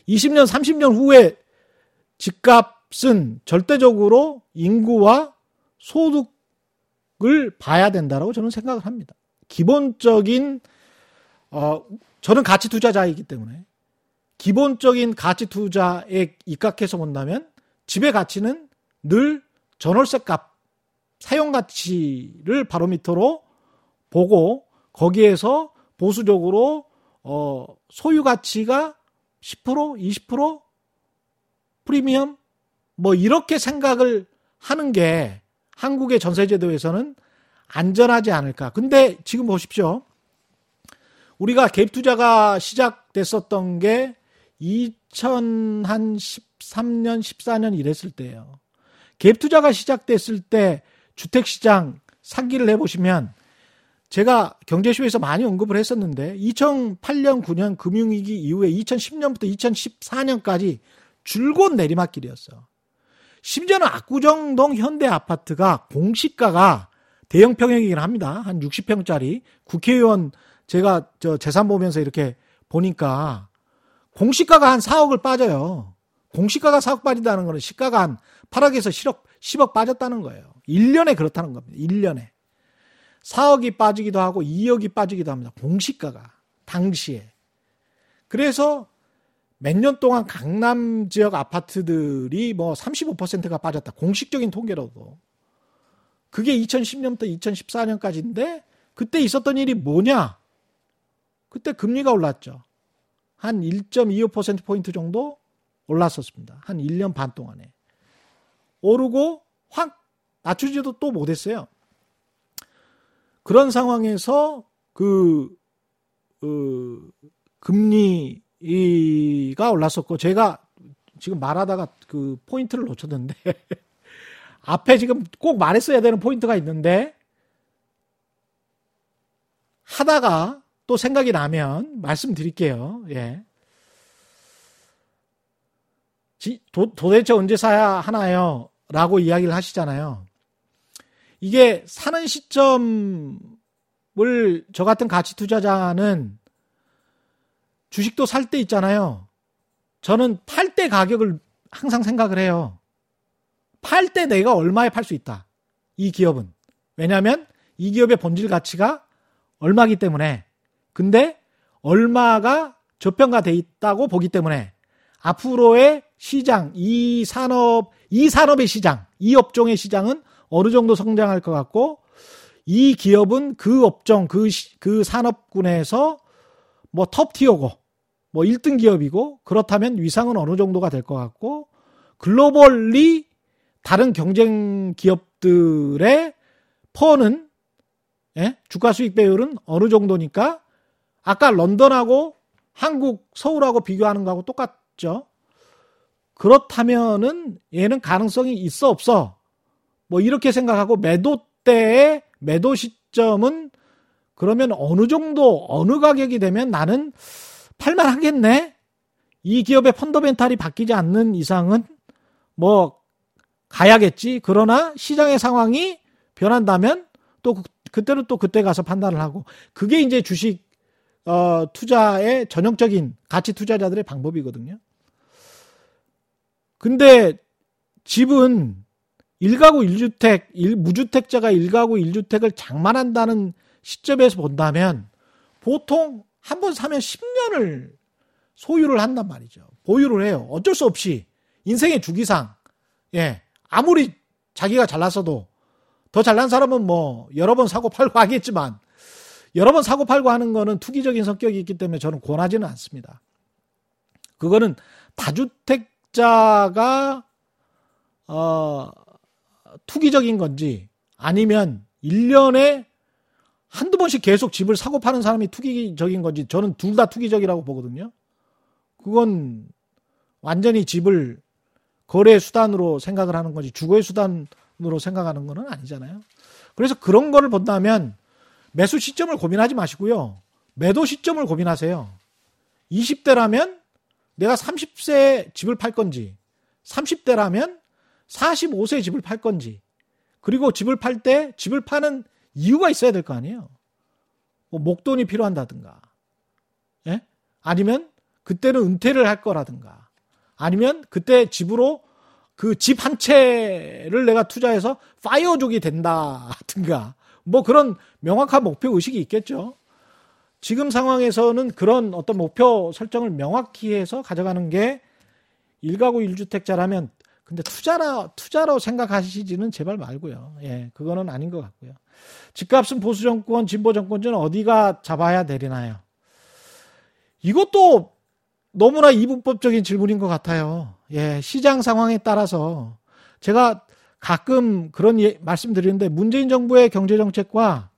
[0.09, 1.37] 20년, 30년 후에
[2.19, 5.35] 집값은 절대적으로 인구와
[5.79, 9.15] 소득을 봐야 된다라고 저는 생각을 합니다.
[9.47, 10.61] 기본적인
[11.53, 11.85] 어
[12.21, 13.65] 저는 가치 투자자이기 때문에
[14.38, 17.52] 기본적인 가치 투자에 입각해서 본다면
[17.87, 18.68] 집의 가치는
[19.03, 19.42] 늘
[19.79, 20.53] 전월세 값
[21.18, 23.42] 사용 가치를 바로미터로
[24.11, 26.85] 보고 거기에서 보수적으로
[27.23, 28.97] 어 소유 가치가
[29.40, 30.61] 10% 20%
[31.85, 32.37] 프리미엄
[32.97, 34.27] 뭐 이렇게 생각을
[34.59, 35.42] 하는 게
[35.77, 37.16] 한국의 전세제도에서는
[37.68, 38.71] 안전하지 않을까.
[38.71, 40.03] 근데 지금 보십시오.
[41.38, 44.14] 우리가 갭 투자가 시작됐었던 게
[46.62, 48.59] 2013년, 14년 이랬을 때예요.
[49.18, 50.83] 갭 투자가 시작됐을 때
[51.14, 53.33] 주택 시장 상기를 해 보시면
[54.09, 60.81] 제가 경제쇼에서 많이 언급을 했었는데 2008년, 9년 금융위기 이후에 2010년부터 2014년까지
[61.25, 62.66] 줄곧 내리막길이었어.
[63.42, 66.88] 심지어는 압구정동 현대 아파트가 공시가가
[67.29, 68.42] 대형 평형이긴 합니다.
[68.44, 70.31] 한 60평짜리 국회의원
[70.66, 72.37] 제가 저 재산 보면서 이렇게
[72.68, 73.48] 보니까
[74.14, 75.94] 공시가가 한 4억을 빠져요.
[76.35, 78.18] 공시가가 4억 빠진다는 거는 시가가 한
[78.51, 80.53] 8억에서 10억, 10억 빠졌다는 거예요.
[80.68, 81.77] 1년에 그렇다는 겁니다.
[81.79, 82.29] 1년에.
[83.23, 85.53] 4억이 빠지기도 하고 2억이 빠지기도 합니다.
[85.61, 86.33] 공시가가.
[86.64, 87.33] 당시에.
[88.29, 88.88] 그래서
[89.59, 93.92] 몇 년 동안 강남 지역 아파트들이 뭐 35%가 빠졌다.
[93.92, 95.18] 공식적인 통계로도.
[96.31, 98.64] 그게 2010년부터 2014년까지인데
[98.95, 100.38] 그때 있었던 일이 뭐냐?
[101.49, 102.64] 그때 금리가 올랐죠.
[103.37, 105.37] 한 1.25%포인트 정도
[105.87, 106.61] 올랐었습니다.
[106.64, 107.73] 한 1년 반 동안에.
[108.81, 110.03] 오르고 확
[110.42, 111.66] 낮추지도 또 못했어요.
[113.42, 115.55] 그런 상황에서 그,
[116.40, 117.11] 그
[117.59, 120.59] 금리 이가 올랐었고 제가
[121.18, 123.35] 지금 말하다가 그 포인트를 놓쳤는데
[124.62, 127.14] 앞에 지금 꼭 말했어야 되는 포인트가 있는데
[129.83, 133.05] 하다가 또 생각이 나면 말씀드릴게요.
[133.11, 133.45] 예.
[136.72, 138.68] 도, 도대체 언제 사야 하나요?
[138.88, 140.26] 라고 이야기를 하시잖아요.
[141.40, 143.38] 이게 사는 시점을
[144.72, 146.38] 저 같은 가치 투자자는
[147.90, 149.28] 주식도 살 때 있잖아요.
[150.00, 151.38] 저는 팔 때 가격을
[151.70, 152.78] 항상 생각을 해요.
[153.81, 155.46] 팔 때 내가 얼마에 팔 수 있다.
[155.96, 156.52] 이 기업은.
[156.96, 159.05] 왜냐하면 이 기업의 본질 가치가
[159.59, 160.44] 얼마기 때문에.
[160.92, 161.40] 근데
[161.81, 164.72] 얼마가 저평가돼 있다고 보기 때문에
[165.23, 172.01] 앞으로의 시장, 이 산업, 이 산업의 시장, 이 업종의 시장은 어느 정도 성장할 것 같고
[172.67, 176.19] 이 기업은 그 업종, 그, 그 산업군에서
[176.91, 177.71] 뭐 톱티어고
[178.33, 181.69] 뭐 1등 기업이고 그렇다면 위상은 어느 정도가 될 것 같고
[182.19, 183.27] 글로벌리
[183.83, 186.35] 다른 경쟁 기업들의
[186.93, 187.49] 퍼는
[188.39, 188.57] 예?
[188.69, 190.61] 주가 수익 배율은 어느 정도니까
[191.23, 192.37] 아까 런던하고
[192.73, 195.26] 한국 서울하고 비교하는 거하고 똑같 죠.
[196.35, 199.38] 그렇다면은 얘는 가능성이 있어 없어.
[200.07, 203.70] 뭐 이렇게 생각하고 매도 때의 매도 시점은
[204.35, 207.12] 그러면 어느 정도 어느 가격이 되면 나는
[207.78, 208.74] 팔만 하겠네?
[209.44, 211.85] 이 기업의 펀더멘탈이 바뀌지 않는 이상은
[212.55, 212.98] 뭐
[213.68, 214.40] 가야겠지.
[214.42, 215.98] 그러나 시장의 상황이
[216.35, 217.07] 변한다면
[217.42, 220.64] 또 그, 때는또 그때 가서 판단을 하고 그게 이제 주식
[221.25, 224.79] 어, 투자의 전형적인 가치 투자자들의 방법이거든요.
[226.79, 227.35] 근데
[228.05, 228.85] 집은
[229.41, 235.09] 1가구 1주택, 1, 무주택자가 1가구 1주택을 장만한다는 시점에서 본다면
[235.61, 237.93] 보통 한 번 사면 10년을
[238.57, 239.67] 소유를 한단 말이죠.
[239.85, 240.47] 보유를 해요.
[240.51, 241.27] 어쩔 수 없이
[241.65, 242.53] 인생의 주기상
[243.15, 243.43] 예.
[243.69, 244.13] 아무리
[244.55, 245.47] 자기가 잘났어도
[246.11, 248.79] 더 잘난 사람은 뭐 여러 번 사고 팔고 하겠지만
[249.55, 253.21] 여러 번 사고 팔고 하는 거는 투기적인 성격이 있기 때문에 저는 권하지는 않습니다.
[254.38, 254.75] 그거는
[255.15, 257.25] 다주택자가
[258.29, 258.91] 어
[259.87, 262.85] 투기적인 건지 아니면 1년에
[263.69, 268.11] 한두 번씩 계속 집을 사고 파는 사람이 투기적인 건지 저는 둘 다 투기적이라고 보거든요.
[269.03, 269.67] 그건
[270.41, 271.41] 완전히 집을
[272.07, 276.21] 거래 수단으로 생각을 하는 거지 주거의 수단으로 생각하는 거는 아니잖아요.
[276.75, 278.17] 그래서 그런 거를 본다면
[278.73, 280.41] 매수 시점을 고민하지 마시고요.
[280.75, 282.11] 매도 시점을 고민하세요.
[282.91, 283.79] 20대라면
[284.35, 286.37] 내가 30세 집을 팔 건지,
[286.85, 287.79] 30대라면
[288.29, 289.81] 45세 집을 팔 건지,
[290.41, 293.69] 그리고 집을 팔 때 집을 파는 이유가 있어야 될 거 아니에요.
[294.71, 296.01] 뭐 목돈이 필요한다든가,
[297.09, 297.21] 예?
[297.61, 298.11] 아니면
[298.43, 300.09] 그때는 은퇴를 할 거라든가,
[300.57, 302.03] 아니면 그때 집으로
[302.57, 309.76] 그 집 한 채를 내가 투자해서 파이어족이 된다든가, 뭐 그런 명확한 목표 의식이 있겠죠.
[310.61, 315.00] 지금 상황에서는 그런 어떤 목표 설정을 명확히 해서 가져가는 게
[315.83, 317.11] 1가구 1주택자라면
[317.44, 320.57] 근데 투자라 투자로 생각하시지는 제발 말고요.
[320.62, 321.92] 예, 그거는 아닌 것 같고요.
[322.55, 325.96] 집값은 보수 정권, 진보 정권은 어디가 잡아야 되리나요?
[327.42, 328.12] 이것도
[328.70, 330.94] 너무나 이분법적인 질문인 것 같아요.
[331.11, 332.96] 예, 시장 상황에 따라서
[333.40, 333.85] 제가
[334.23, 337.91] 가끔 그런 예, 말씀드리는데 문재인 정부의 경제 정책과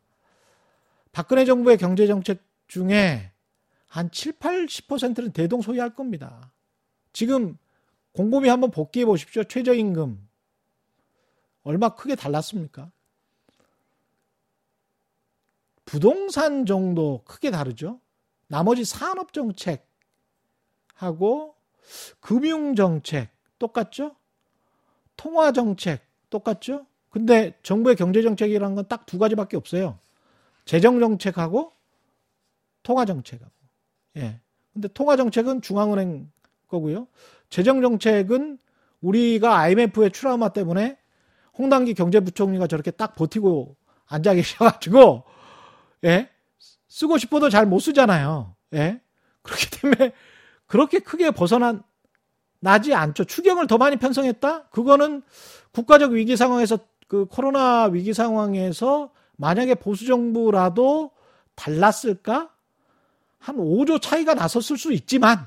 [1.13, 3.31] 박근혜 정부의 경제 정책 중에
[3.87, 6.51] 한 7, 80%는 대동소이할 겁니다.
[7.13, 7.59] 지금
[8.13, 9.45] 곰곰이 한번 복귀해 보십시오.
[9.45, 10.27] 최저임금.
[11.63, 12.91] 얼마 크게 달랐습니까?
[15.85, 18.01] 부동산 정도 크게 다르죠.
[18.47, 19.85] 나머지 산업 정책하고
[22.21, 24.17] 금융 정책 똑같죠?
[25.17, 26.87] 통화 정책 똑같죠?
[27.11, 29.99] 근데 정부의 경제정책이라는 건 딱 두 가지밖에 없어요.
[30.65, 31.73] 재정정책하고
[32.83, 33.53] 통화정책하고.
[34.17, 34.41] 예.
[34.73, 36.31] 근데 통화정책은 중앙은행
[36.69, 37.07] 거고요.
[37.51, 38.59] 재정정책은
[39.01, 40.99] 우리가 IMF의 트라우마 때문에
[41.57, 45.23] 홍당기 경제부총리가 저렇게 딱 버티고 앉아 계셔가지고,
[46.05, 46.31] 예.
[46.89, 48.57] 쓰고 싶어도 잘 못 쓰잖아요.
[48.75, 49.01] 예.
[49.43, 50.13] 그렇기 때문에
[50.67, 51.83] 그렇게 크게 벗어난,
[52.65, 53.25] 나지 않죠.
[53.25, 54.69] 추경을 더 많이 편성했다?
[54.71, 55.23] 그거는
[55.73, 61.11] 국가적 위기 상황에서 그 코로나 위기 상황에서 만약에 보수 정부라도
[61.57, 62.51] 달랐을까?
[63.39, 65.47] 한 5조 차이가 났었을 수 있지만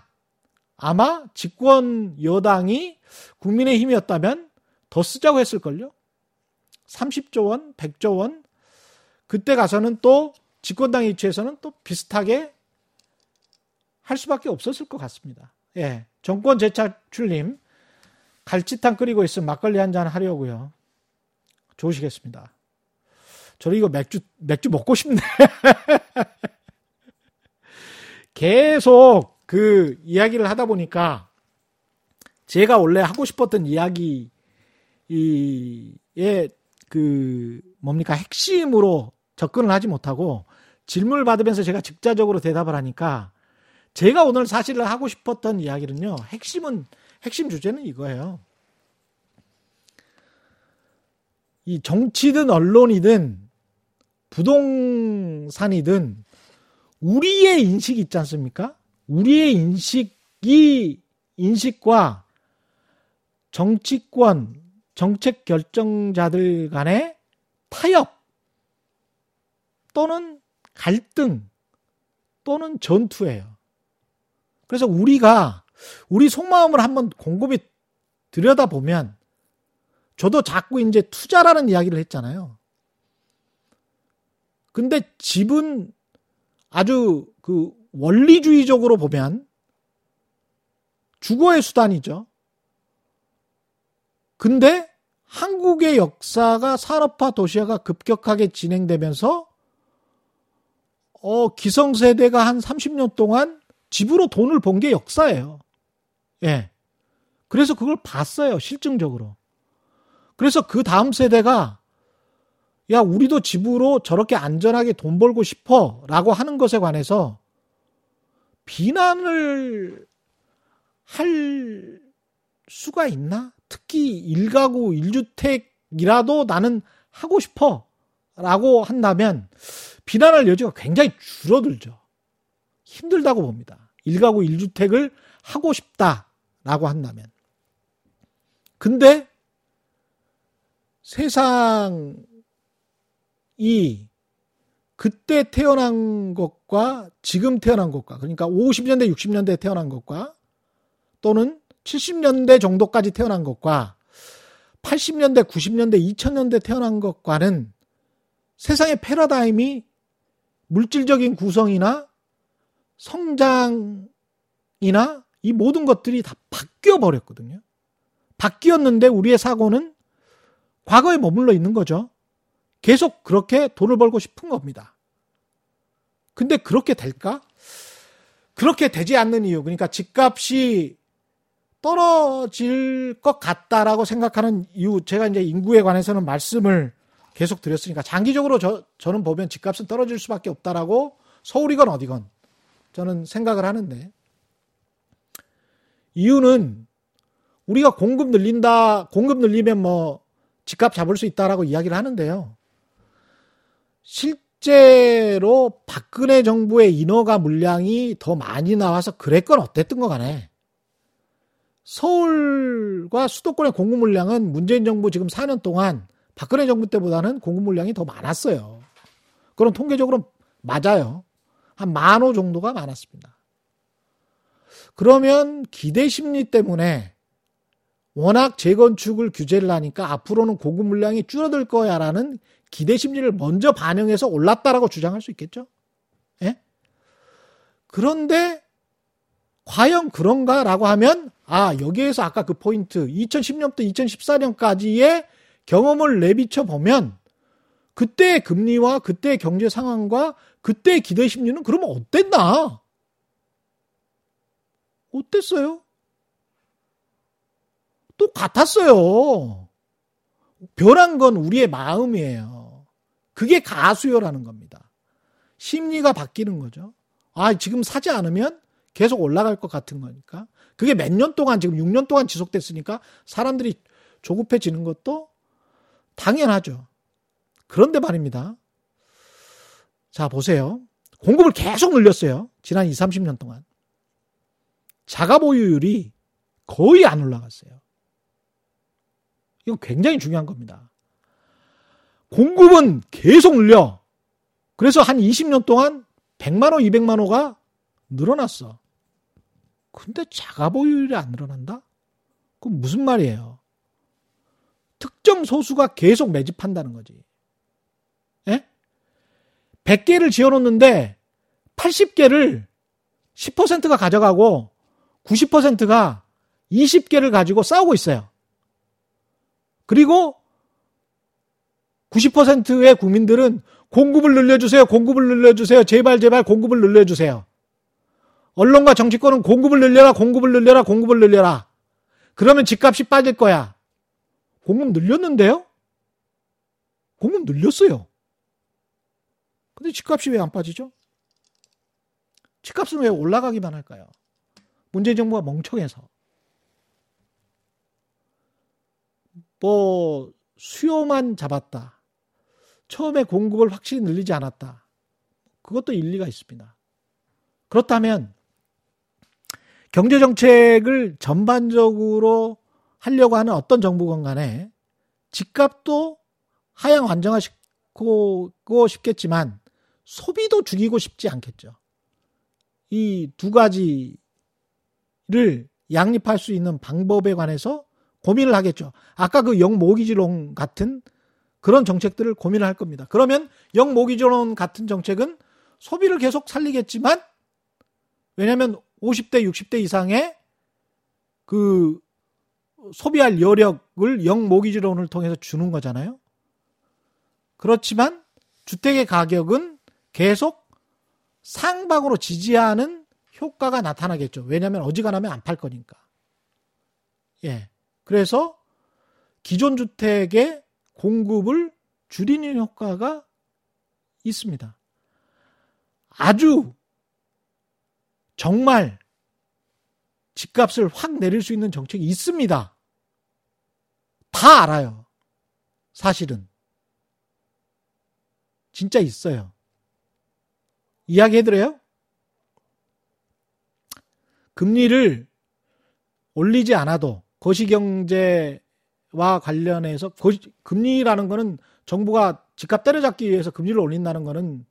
[0.78, 3.00] 아마 집권 여당이
[3.40, 4.52] 국민의 힘이었다면
[4.92, 5.92] 더 쓰자고 했을걸요?
[6.86, 8.44] 30조 원, 100조 원.
[9.26, 12.54] 그때 가서는 또 집권당 입장에서는 또 비슷하게
[14.04, 15.52] 할 수밖에 없었을 것 같습니다.
[15.78, 16.06] 예.
[16.22, 17.58] 정권 재차출님,
[18.46, 20.72] 갈치탕 끓이고 있으면 막걸리 한 잔 하려고요.
[21.78, 22.54] 좋으시겠습니다.
[23.60, 25.18] 저는 이거 맥주, 맥주 먹고 싶네.
[28.34, 31.30] 계속 그 이야기를 하다 보니까
[32.46, 34.30] 제가 원래 하고 싶었던 이야기의
[36.90, 40.46] 그 뭡니까 핵심으로 접근을 하지 못하고
[40.86, 43.32] 질문을 받으면서 제가 직자적으로 대답을 하니까
[43.94, 46.18] 제가 오늘 사실을 하고 싶었던 이야기는요.
[46.28, 46.86] 핵심은
[47.24, 48.40] 핵심 주제는 이거예요.
[51.66, 53.50] 이 정치든 언론이든
[54.30, 56.24] 부동산이든
[57.02, 58.78] 우리의 인식이 있지 않습니까?
[59.08, 61.02] 우리의 인식이
[61.38, 62.26] 인식과
[63.52, 64.62] 정치권,
[64.96, 67.18] 정책 결정자들 간의
[67.70, 68.18] 타협
[69.94, 70.40] 또는
[70.74, 71.50] 갈등
[72.44, 73.57] 또는 전투예요.
[74.68, 75.64] 그래서 우리가
[76.10, 77.60] 우리 속마음을 한번 곰곰이
[78.32, 79.16] 들여다보면
[80.18, 82.58] 저도 자꾸 이제 투자라는 이야기를 했잖아요.
[84.72, 85.92] 근데 집은
[86.70, 89.48] 아주 그 원리주의적으로 보면
[91.20, 92.28] 주거의 수단이죠.
[94.38, 94.88] 근데
[95.26, 99.48] 한국의 역사가 산업화 도시화가 급격하게 진행되면서
[101.22, 103.60] 어, 기성세대가 한 30년 동안
[103.90, 105.60] 집으로 돈을 번게 역사예요.
[106.44, 106.70] 예.
[107.48, 109.36] 그래서 그걸 봤어요, 실증적으로.
[110.36, 111.80] 그래서 그 다음 세대가
[112.90, 117.40] 야, 우리도 집으로 저렇게 안전하게 돈 벌고 싶어 라고 하는 것에 관해서
[118.66, 120.08] 비난을
[121.04, 122.00] 할
[122.70, 123.54] 수가 있나?
[123.70, 126.82] 특히 일가구 1주택이라도 나는
[127.12, 127.88] 하고 싶어
[128.36, 129.50] 라고 한다면
[130.06, 131.98] 비난할 여지가 굉장히 줄어들죠.
[132.88, 133.92] 힘들다고 봅니다.
[134.06, 135.12] 일가구 1주택을
[135.44, 137.26] 하고 싶다라고 한다면.
[138.78, 139.28] 근데
[141.04, 142.16] 세상이
[144.96, 150.34] 그때 태어난 것과 지금 태어난 것과 그러니까 50년대, 60년대에 태어난 것과
[151.22, 153.98] 또는 70년대 정도까지 태어난 것과
[154.82, 157.74] 80년대, 90년대, 2000년대 태어난 것과는
[158.56, 159.86] 세상의 패러다임이
[160.68, 162.08] 물질적인 구성이나
[162.98, 164.08] 성장이나
[165.42, 167.62] 이 모든 것들이 다 바뀌어 버렸거든요.
[168.38, 169.94] 바뀌었는데 우리의 사고는
[170.86, 172.10] 과거에 머물러 있는 거죠.
[172.82, 174.96] 계속 그렇게 돈을 벌고 싶은 겁니다.
[176.34, 177.42] 근데 그렇게 될까?
[178.54, 179.64] 그렇게 되지 않는 이유.
[179.64, 180.98] 그러니까 집값이
[181.82, 185.02] 떨어질 것 같다라고 생각하는 이유.
[185.04, 186.94] 제가 이제 인구에 관해서는 말씀을
[187.34, 192.30] 계속 드렸으니까 장기적으로 저, 저는 보면 집값은 떨어질 수밖에 없다라고 서울이건 어디건
[192.98, 194.12] 저는 생각을 하는데
[196.16, 196.88] 이유는
[197.68, 200.22] 우리가 공급 늘린다, 공급 늘리면 뭐
[200.66, 202.58] 집값 잡을 수 있다라고 이야기를 하는데요.
[204.02, 210.50] 실제로 박근혜 정부의 인허가 물량이 더 많이 나와서 그랬건 어땠든 거 간에
[211.84, 218.06] 서울과 수도권의 공급 물량은 문재인 정부 지금 4년 동안 박근혜 정부 때보다는 공급 물량이 더
[218.06, 218.82] 많았어요.
[219.54, 220.32] 그럼 통계적으로
[220.62, 221.27] 맞아요.
[221.78, 223.38] 한 만 호 정도가 많았습니다.
[224.96, 227.14] 그러면 기대 심리 때문에
[228.16, 232.40] 워낙 재건축을 규제를 하니까 앞으로는 고급 물량이 줄어들 거야라는
[232.72, 235.68] 기대 심리를 먼저 반영해서 올랐다라고 주장할 수 있겠죠.
[236.42, 236.60] 예?
[237.86, 238.62] 그런데
[239.66, 245.26] 과연 그런가라고 하면 아 여기에서 아까 그 포인트 2010년부터 2014년까지의
[245.68, 247.17] 경험을 내비쳐 보면
[247.98, 252.80] 그때의 금리와 그때의 경제 상황과 그때의 기대 심리는 그러면 어땠나?
[255.12, 255.82] 어땠어요?
[258.16, 259.68] 똑같았어요.
[260.76, 262.86] 변한 건 우리의 마음이에요.
[263.34, 264.92] 그게 가수요라는 겁니다.
[265.58, 266.94] 심리가 바뀌는 거죠.
[267.34, 268.62] 아, 지금 사지 않으면
[268.94, 270.46] 계속 올라갈 것 같은 거니까.
[270.76, 273.82] 그게 몇 년 동안, 지금 6년 동안 지속됐으니까 사람들이
[274.22, 275.30] 조급해지는 것도
[276.14, 276.88] 당연하죠.
[277.68, 278.56] 그런데 말입니다.
[280.12, 280.82] 자, 보세요.
[281.20, 282.50] 공급을 계속 늘렸어요.
[282.62, 283.64] 지난 20, 30년 동안.
[285.06, 286.12] 자가 보유율이
[286.66, 287.80] 거의 안 올라갔어요.
[289.66, 290.92] 이건 굉장히 중요한 겁니다.
[292.30, 294.02] 공급은 계속 늘려.
[294.76, 296.06] 그래서 한 20년 동안
[296.38, 297.58] 100만 호, 200만 호가
[298.10, 298.80] 늘어났어.
[299.92, 301.82] 근데 자가 보유율이 안 늘어난다?
[302.60, 303.60] 그럼 무슨 말이에요?
[305.00, 307.24] 특정 소수가 계속 매집한다는 거지.
[309.88, 309.96] 예?
[309.96, 311.18] 100개를 지어놓는데
[311.76, 312.66] 80개를
[313.36, 314.72] 10%가 가져가고
[315.24, 316.24] 90%가
[316.72, 318.30] 20개를 가지고 싸우고 있어요.
[319.86, 320.36] 그리고
[322.10, 324.86] 90%의 국민들은 공급을 늘려주세요.
[324.86, 325.84] 공급을 늘려주세요.
[325.84, 327.46] 제발 제발 공급을 늘려주세요.
[328.56, 330.14] 언론과 정치권은 공급을 늘려라.
[330.14, 330.84] 공급을 늘려라.
[330.84, 331.68] 공급을 늘려라.
[332.34, 333.76] 그러면 집값이 빠질 거야.
[334.66, 335.66] 공급 늘렸는데요?
[337.18, 338.08] 공급 늘렸어요.
[339.78, 340.92] 근데 집값이 왜 안 빠지죠?
[342.64, 344.08] 집값은 왜 올라가기만 할까요?
[344.92, 346.10] 문재인 정부가 멍청해서.
[349.60, 352.02] 뭐 수요만 잡았다.
[352.88, 354.84] 처음에 공급을 확실히 늘리지 않았다.
[355.62, 356.76] 그것도 일리가 있습니다.
[357.70, 358.34] 그렇다면
[359.92, 362.58] 경제 정책을 전반적으로
[362.98, 364.72] 하려고 하는 어떤 정부건 간에
[365.32, 366.18] 집값도
[366.74, 368.52] 하향 안정화시키고
[368.90, 369.60] 싶겠지만
[370.08, 371.76] 소비도 죽이고 싶지 않겠죠.
[372.90, 374.16] 이 두 가지를
[375.92, 377.84] 양립할 수 있는 방법에 관해서
[378.24, 378.94] 고민을 하겠죠.
[379.16, 381.02] 아까 그 영모기지론 같은
[381.60, 383.06] 그런 정책들을 고민을 할 겁니다.
[383.10, 385.38] 그러면 영모기지론 같은 정책은
[385.80, 387.22] 소비를 계속 살리겠지만
[388.38, 390.36] 왜냐하면 50대, 60대 이상의
[391.46, 392.00] 그
[392.94, 396.18] 소비할 여력을 영모기지론을 통해서 주는 거잖아요.
[397.58, 398.24] 그렇지만
[398.66, 399.77] 주택의 가격은
[400.18, 400.68] 계속
[401.44, 403.06] 상방으로 지지하는
[403.40, 404.42] 효과가 나타나겠죠.
[404.46, 405.96] 왜냐하면 어지간하면 안 팔 거니까.
[407.44, 407.70] 예.
[408.04, 408.60] 그래서
[409.44, 410.64] 기존 주택의
[410.94, 411.72] 공급을
[412.10, 413.28] 줄이는 효과가
[414.24, 414.76] 있습니다.
[416.10, 416.74] 아주
[418.38, 418.98] 정말
[420.34, 422.76] 집값을 확 내릴 수 있는 정책이 있습니다.
[424.32, 425.06] 다 알아요.
[425.94, 426.50] 사실은.
[428.72, 429.54] 진짜 있어요.
[431.08, 431.80] 이야기해드려요?
[434.54, 435.28] 금리를
[436.36, 438.62] 올리지 않아도 거시경제를
[439.18, 440.12] 금리와 관련해서
[440.64, 444.66] 금리라는 거는 정부가 집값 때려잡기 위해서 금리를 올린다는 거는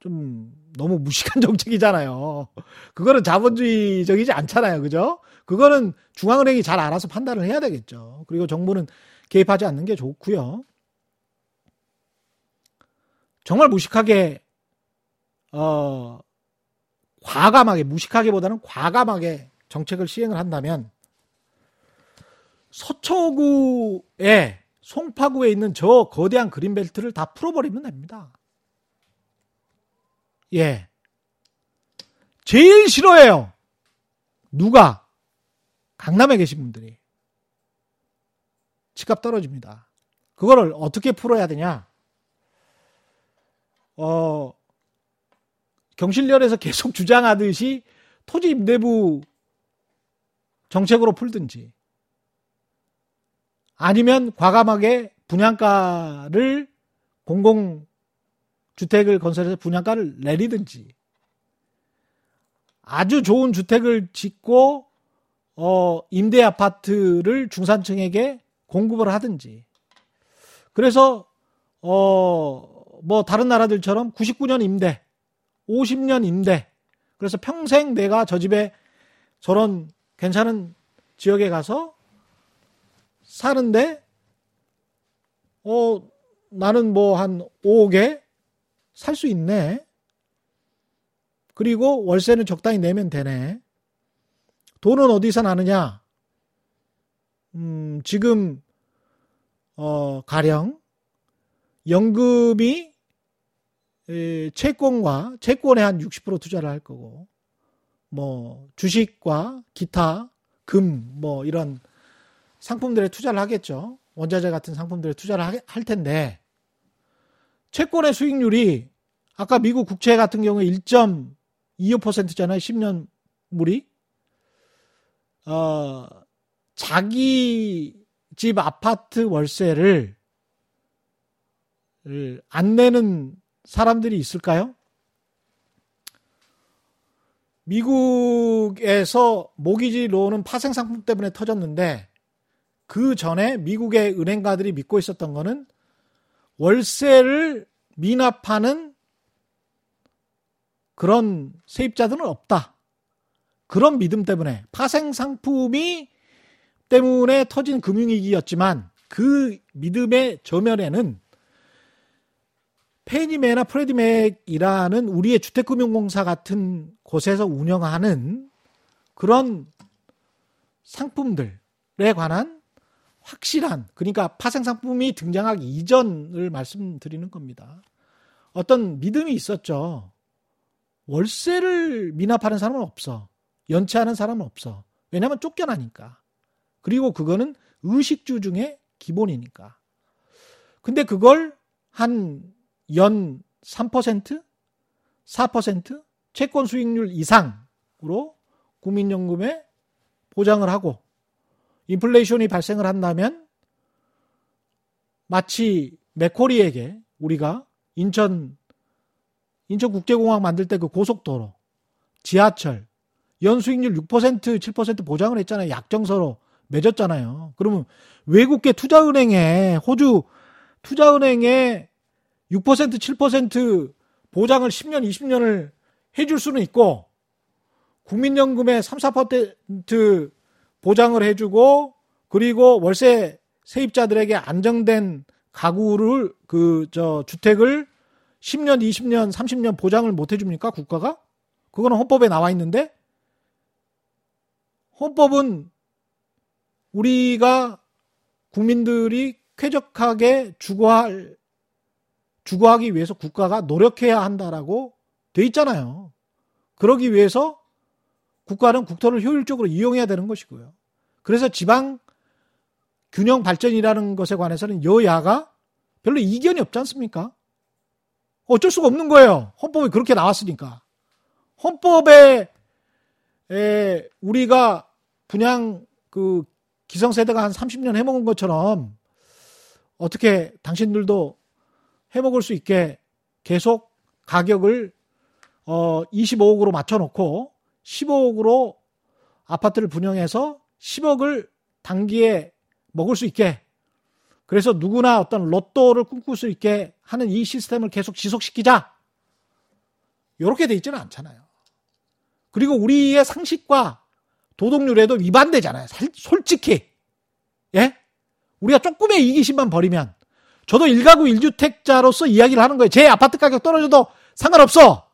[0.00, 2.48] 좀 너무 무식한 정책이잖아요.
[2.94, 4.82] 그거는 자본주의적이지 않잖아요.
[4.82, 5.20] 그죠?
[5.44, 8.24] 그거는 중앙은행이 잘 알아서 판단을 해야 되겠죠.
[8.26, 8.86] 그리고 정부는
[9.28, 10.62] 개입하지 않는 게 좋고요.
[13.44, 14.40] 정말 무식하게
[15.52, 16.20] 어
[17.22, 20.90] 과감하게 무식하게보다는 과감하게 정책을 시행을 한다면
[22.70, 28.32] 서초구에 송파구에 있는 저 거대한 그린벨트를 다 풀어버리면 됩니다.
[30.54, 30.88] 예.
[32.44, 33.52] 제일 싫어해요.
[34.52, 35.08] 누가?
[35.96, 36.98] 강남에 계신 분들이.
[38.94, 39.90] 집값 떨어집니다.
[40.34, 41.88] 그거를 어떻게 풀어야 되냐?
[43.96, 44.52] 어,
[45.96, 47.82] 경실련에서 계속 주장하듯이
[48.26, 49.22] 토지 임대부
[50.68, 51.72] 정책으로 풀든지
[53.76, 56.68] 아니면 과감하게 분양가를
[57.24, 57.86] 공공
[58.76, 60.88] 주택을 건설해서 분양가를 내리든지
[62.82, 64.86] 아주 좋은 주택을 짓고
[65.56, 69.64] 어, 임대 아파트를 중산층에게 공급을 하든지.
[70.72, 71.26] 그래서
[71.80, 75.00] 어, 뭐 다른 나라들처럼 99년 임대,
[75.68, 76.70] 50년 임대
[77.16, 78.72] 그래서 평생 내가 저 집에
[79.40, 80.74] 저런 괜찮은
[81.16, 81.94] 지역에 가서
[83.22, 84.02] 사는데
[85.64, 86.00] 어
[86.50, 88.22] 나는 뭐 한 5억에
[88.94, 89.84] 살 수 있네.
[91.54, 93.60] 그리고 월세는 적당히 내면 되네.
[94.80, 96.02] 돈은 어디서 나느냐?
[97.54, 98.62] 음, 지금
[99.74, 100.78] 어 가령
[101.88, 102.95] 연금이 에,
[104.54, 107.26] 채권과 채권에 한 60% 투자를 할 거고
[108.08, 110.30] 뭐 주식과 기타
[110.64, 111.80] 금 뭐 이런
[112.60, 113.98] 상품들에 투자를 하겠죠.
[114.14, 116.40] 원자재 같은 상품들에 투자를 할 텐데
[117.70, 118.88] 채권의 수익률이
[119.36, 122.58] 아까 미국 국채 같은 경우에 1.25%잖아요.
[122.58, 123.06] 10년
[123.50, 123.86] 물이.
[125.46, 126.06] 어,
[126.74, 128.02] 자기
[128.34, 130.16] 집 아파트 월세를
[132.48, 133.36] 안 내는
[133.66, 134.74] 사람들이 있을까요?
[137.64, 142.08] 미국에서 모기지 론은 파생 상품 때문에 터졌는데
[142.86, 145.66] 그 전에 미국의 은행가들이 믿고 있었던 거는
[146.58, 148.94] 월세를 미납하는
[150.94, 152.74] 그런 세입자들은 없다.
[153.66, 156.08] 그런 믿음 때문에 파생 상품이
[156.88, 161.20] 때문에 터진 금융위기였지만 그 믿음의 저면에는
[163.06, 168.50] 페니메나 프레디맥이라는 우리의 주택금융공사 같은 곳에서 운영하는
[169.14, 169.66] 그런
[170.82, 172.60] 상품들에 관한
[173.20, 177.80] 확실한 그러니까 파생 상품이 등장하기 이전을 말씀드리는 겁니다.
[178.52, 180.12] 어떤 믿음이 있었죠.
[181.06, 183.28] 월세를 미납하는 사람은 없어.
[183.70, 184.84] 연체하는 사람은 없어.
[185.12, 186.20] 왜냐하면 쫓겨나니까.
[186.80, 189.76] 그리고 그거는 의식주 중에 기본이니까.
[190.82, 191.56] 근데 그걸
[191.90, 192.55] 한
[192.94, 194.42] 연 3%?
[195.26, 196.04] 4%?
[196.32, 198.36] 채권 수익률 이상으로
[198.80, 199.64] 국민연금에
[200.30, 200.98] 보장을 하고
[201.88, 203.46] 인플레이션이 발생을 한다면
[205.26, 207.66] 마치 맥코리에게 우리가
[207.96, 208.56] 인천
[209.68, 211.52] 인천국제공항 만들 때 그 고속도로,
[212.22, 212.86] 지하철
[213.42, 215.70] 연수익률 6% 7% 보장을 했잖아요.
[215.70, 217.54] 약정서로 맺었잖아요.
[217.56, 217.84] 그러면
[218.26, 220.24] 외국계 투자은행에 호주
[220.82, 221.88] 투자은행에
[222.52, 223.92] 6% 7%
[224.30, 225.70] 보장을 10년 20년을
[226.18, 227.06] 해줄 수는 있고
[228.04, 230.30] 국민연금에 3, 4%
[230.80, 231.94] 보장을 해주고
[232.28, 237.86] 그리고 월세 세입자들에게 안정된 가구를 그 저 주택을
[238.40, 241.18] 10년, 20년, 30년 보장을 못 해줍니까 국가가?
[241.72, 242.94] 그거는 헌법에 나와 있는데
[245.00, 245.70] 헌법은
[246.92, 247.80] 우리가
[248.50, 251.36] 국민들이 쾌적하게 주거할
[252.46, 254.94] 주거하기 위해서 국가가 노력해야 한다라고
[255.34, 256.12] 돼 있잖아요.
[256.76, 257.60] 그러기 위해서
[258.44, 260.72] 국가는 국토를 효율적으로 이용해야 되는 것이고요.
[261.22, 261.98] 그래서 지방
[263.12, 265.50] 균형 발전이라는 것에 관해서는 여야가
[266.02, 267.32] 별로 이견이 없지 않습니까?
[268.46, 269.52] 어쩔 수가 없는 거예요.
[269.60, 270.82] 헌법이 그렇게 나왔으니까.
[271.64, 272.48] 헌법에
[273.50, 274.88] 에, 우리가
[275.26, 276.44] 분양 그
[276.86, 278.96] 기성세대가 한 30년 해먹은 것처럼
[279.98, 281.36] 어떻게 당신들도
[282.16, 282.98] 해 먹을 수 있게
[283.44, 283.92] 계속
[284.26, 284.92] 가격을
[285.66, 287.52] 어 25억으로 맞춰 놓고
[287.84, 288.76] 15억으로
[289.44, 291.48] 아파트를 분양해서 10억을
[291.82, 292.52] 단기에
[292.92, 293.60] 먹을 수 있게
[294.46, 298.92] 그래서 누구나 어떤 로또를 꿈꿀 수 있게 하는 이 시스템을 계속 지속시키자.
[300.38, 301.42] 이렇게 돼 있지는 않잖아요.
[302.52, 304.02] 그리고 우리의 상식과
[304.56, 305.86] 도덕률에도 위반되잖아요.
[306.14, 306.88] 솔직히.
[307.74, 307.96] 예?
[308.60, 310.14] 우리가 조금의 이기심만 버리면
[310.66, 312.88] 저도 일가구 일주택자로서 이야기를 하는 거예요.
[312.88, 315.08] 제 아파트 가격 떨어져도 상관없어.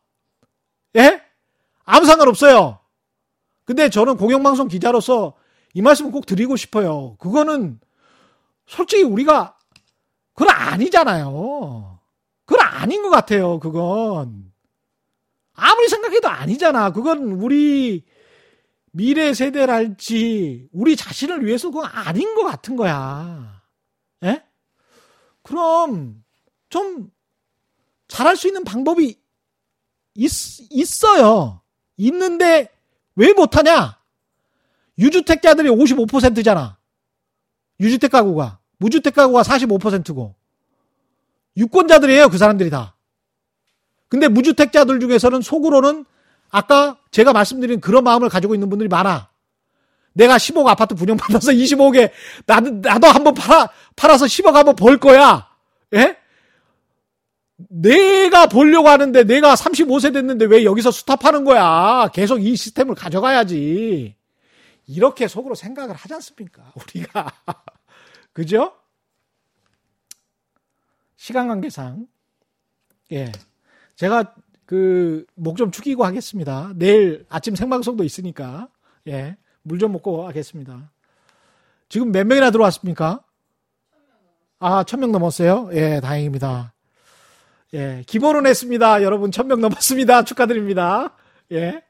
[0.96, 1.22] 예?
[1.84, 2.78] 아무 상관없어요.
[3.64, 5.34] 근데 저는 공영방송 기자로서
[5.74, 7.16] 이 말씀을 꼭 드리고 싶어요.
[7.18, 7.80] 그거는
[8.66, 9.56] 솔직히 우리가
[10.34, 11.98] 그건 아니잖아요.
[12.44, 13.58] 그건 아닌 것 같아요.
[13.60, 14.52] 그건
[15.54, 16.92] 아무리 생각해도 아니잖아.
[16.92, 18.04] 그건 우리
[18.90, 23.61] 미래 세대랄지 우리 자신을 위해서 그건 아닌 것 같은 거야.
[25.42, 25.48] 예?
[25.48, 26.22] 그럼
[26.68, 27.10] 좀
[28.08, 29.18] 잘할 수 있는 방법이
[30.14, 30.30] 있,
[30.70, 31.60] 있어요.
[31.96, 32.68] 있는데
[33.14, 33.98] 왜 못하냐?
[34.98, 36.78] 유주택자들이 55%잖아.
[37.80, 38.58] 유주택 가구가.
[38.78, 40.34] 무주택 가구가 45%고.
[41.56, 42.96] 유권자들이에요, 그 사람들이 다.
[44.08, 46.04] 근데 무주택자들 중에서는 속으로는
[46.50, 49.31] 아까 제가 말씀드린 그런 마음을 가지고 있는 분들이 많아.
[50.14, 52.10] 내가 10억 아파트 분양받아서 25억에
[52.46, 55.48] 나도, 나도 한번 팔아, 팔아서 10억 한번 벌 거야.
[55.94, 56.16] 예?
[57.68, 62.08] 내가 보려고 하는데 내가 35세 됐는데 왜 여기서 스탑하는 거야?
[62.12, 64.16] 계속 이 시스템을 가져가야지.
[64.86, 66.72] 이렇게 속으로 생각을 하지 않습니까?
[66.76, 67.32] 우리가.
[68.32, 68.72] 그죠?
[71.16, 72.06] 시간 관계상.
[73.12, 73.30] 예.
[73.96, 74.34] 제가
[74.66, 76.72] 그 목 좀 축이고 하겠습니다.
[76.76, 78.68] 내일 아침 생방송도 있으니까.
[79.08, 79.36] 예.
[79.62, 80.90] 물 좀 먹고 하겠습니다.
[81.88, 83.20] 지금 몇 명이나 들어왔습니까?
[84.58, 85.70] 아, 천 명 넘었어요?
[85.72, 86.72] 예, 다행입니다.
[87.74, 89.02] 예, 기본은 했습니다.
[89.02, 90.22] 여러분, 천 명 넘었습니다.
[90.24, 91.14] 축하드립니다.
[91.52, 91.82] 예.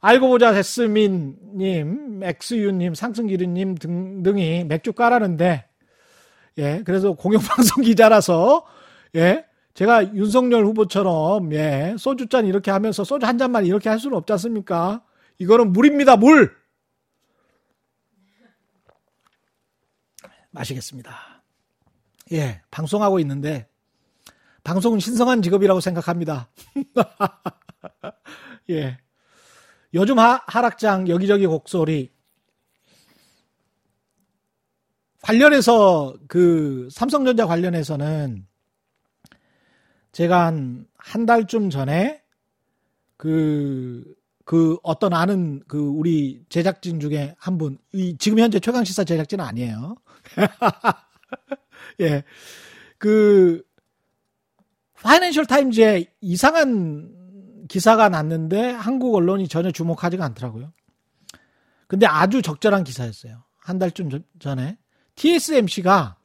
[0.00, 5.64] 알고 보자 제스민님, 엑스유님, 상승기르님 등 등이 맥주 까라는데,
[6.58, 8.64] 예, 그래서 공영방송 기자라서,
[9.16, 9.44] 예,
[9.74, 15.02] 제가 윤석열 후보처럼, 예, 소주잔 이렇게 하면서 소주 한 잔만 이렇게 할 수는 없지 않습니까?
[15.38, 16.56] 이거는 물입니다, 물!
[20.50, 21.42] 마시겠습니다.
[22.32, 23.68] 예, 방송하고 있는데,
[24.64, 26.50] 방송은 신성한 직업이라고 생각합니다.
[28.70, 28.98] 예.
[29.94, 32.12] 요즘 하, 하락장 여기저기 곡소리
[35.22, 38.46] 관련해서 그 삼성전자 관련해서는
[40.12, 42.22] 제가 한 한 달쯤 전에
[43.16, 44.04] 그,
[44.48, 49.44] 그 어떤 아는 그 우리 제작진 중에 한 분, 이 지금 현재 최강 시사 제작진은
[49.44, 49.94] 아니에요.
[52.00, 52.24] 예.
[52.96, 53.62] 그,
[55.02, 60.72] 파이낸셜 타임즈에 이상한 기사가 났는데 한국 언론이 전혀 주목하지가 않더라고요.
[61.86, 63.44] 근데 아주 적절한 기사였어요.
[63.58, 64.78] 한 달쯤 전에
[65.16, 66.16] TSMC가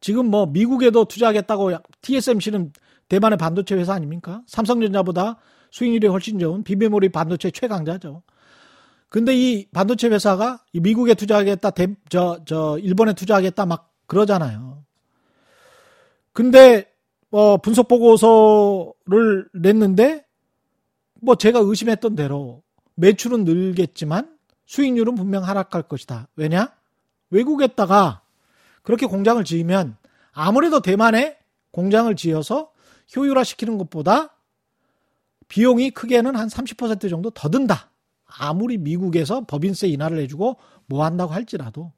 [0.00, 2.72] 지금 뭐 미국에도 투자하겠다고 TSMC는
[3.08, 4.44] 대만의 반도체 회사 아닙니까?
[4.46, 5.40] 삼성전자보다
[5.72, 8.22] 수익률이 훨씬 좋은 비메모리 반도체 최강자죠.
[9.08, 14.84] 근데 이 반도체 회사가 미국에 투자하겠다, 대, 저, 저, 일본에 투자하겠다 막 그러잖아요.
[16.32, 16.90] 근데
[17.30, 20.24] 어, 분석 보고서를 냈는데
[21.20, 22.62] 뭐 제가 의심했던 대로
[22.94, 26.28] 매출은 늘겠지만 수익률은 분명 하락할 것이다.
[26.36, 26.72] 왜냐?
[27.30, 28.22] 외국에다가
[28.82, 29.96] 그렇게 공장을 지으면
[30.32, 31.38] 아무래도 대만에
[31.70, 32.70] 공장을 지어서
[33.16, 34.31] 효율화 시키는 것보다
[35.52, 37.90] 비용이 크게는 한 30% 정도 더 든다.
[38.24, 41.92] 아무리 미국에서 법인세 인하를 해주고 뭐 한다고 할지라도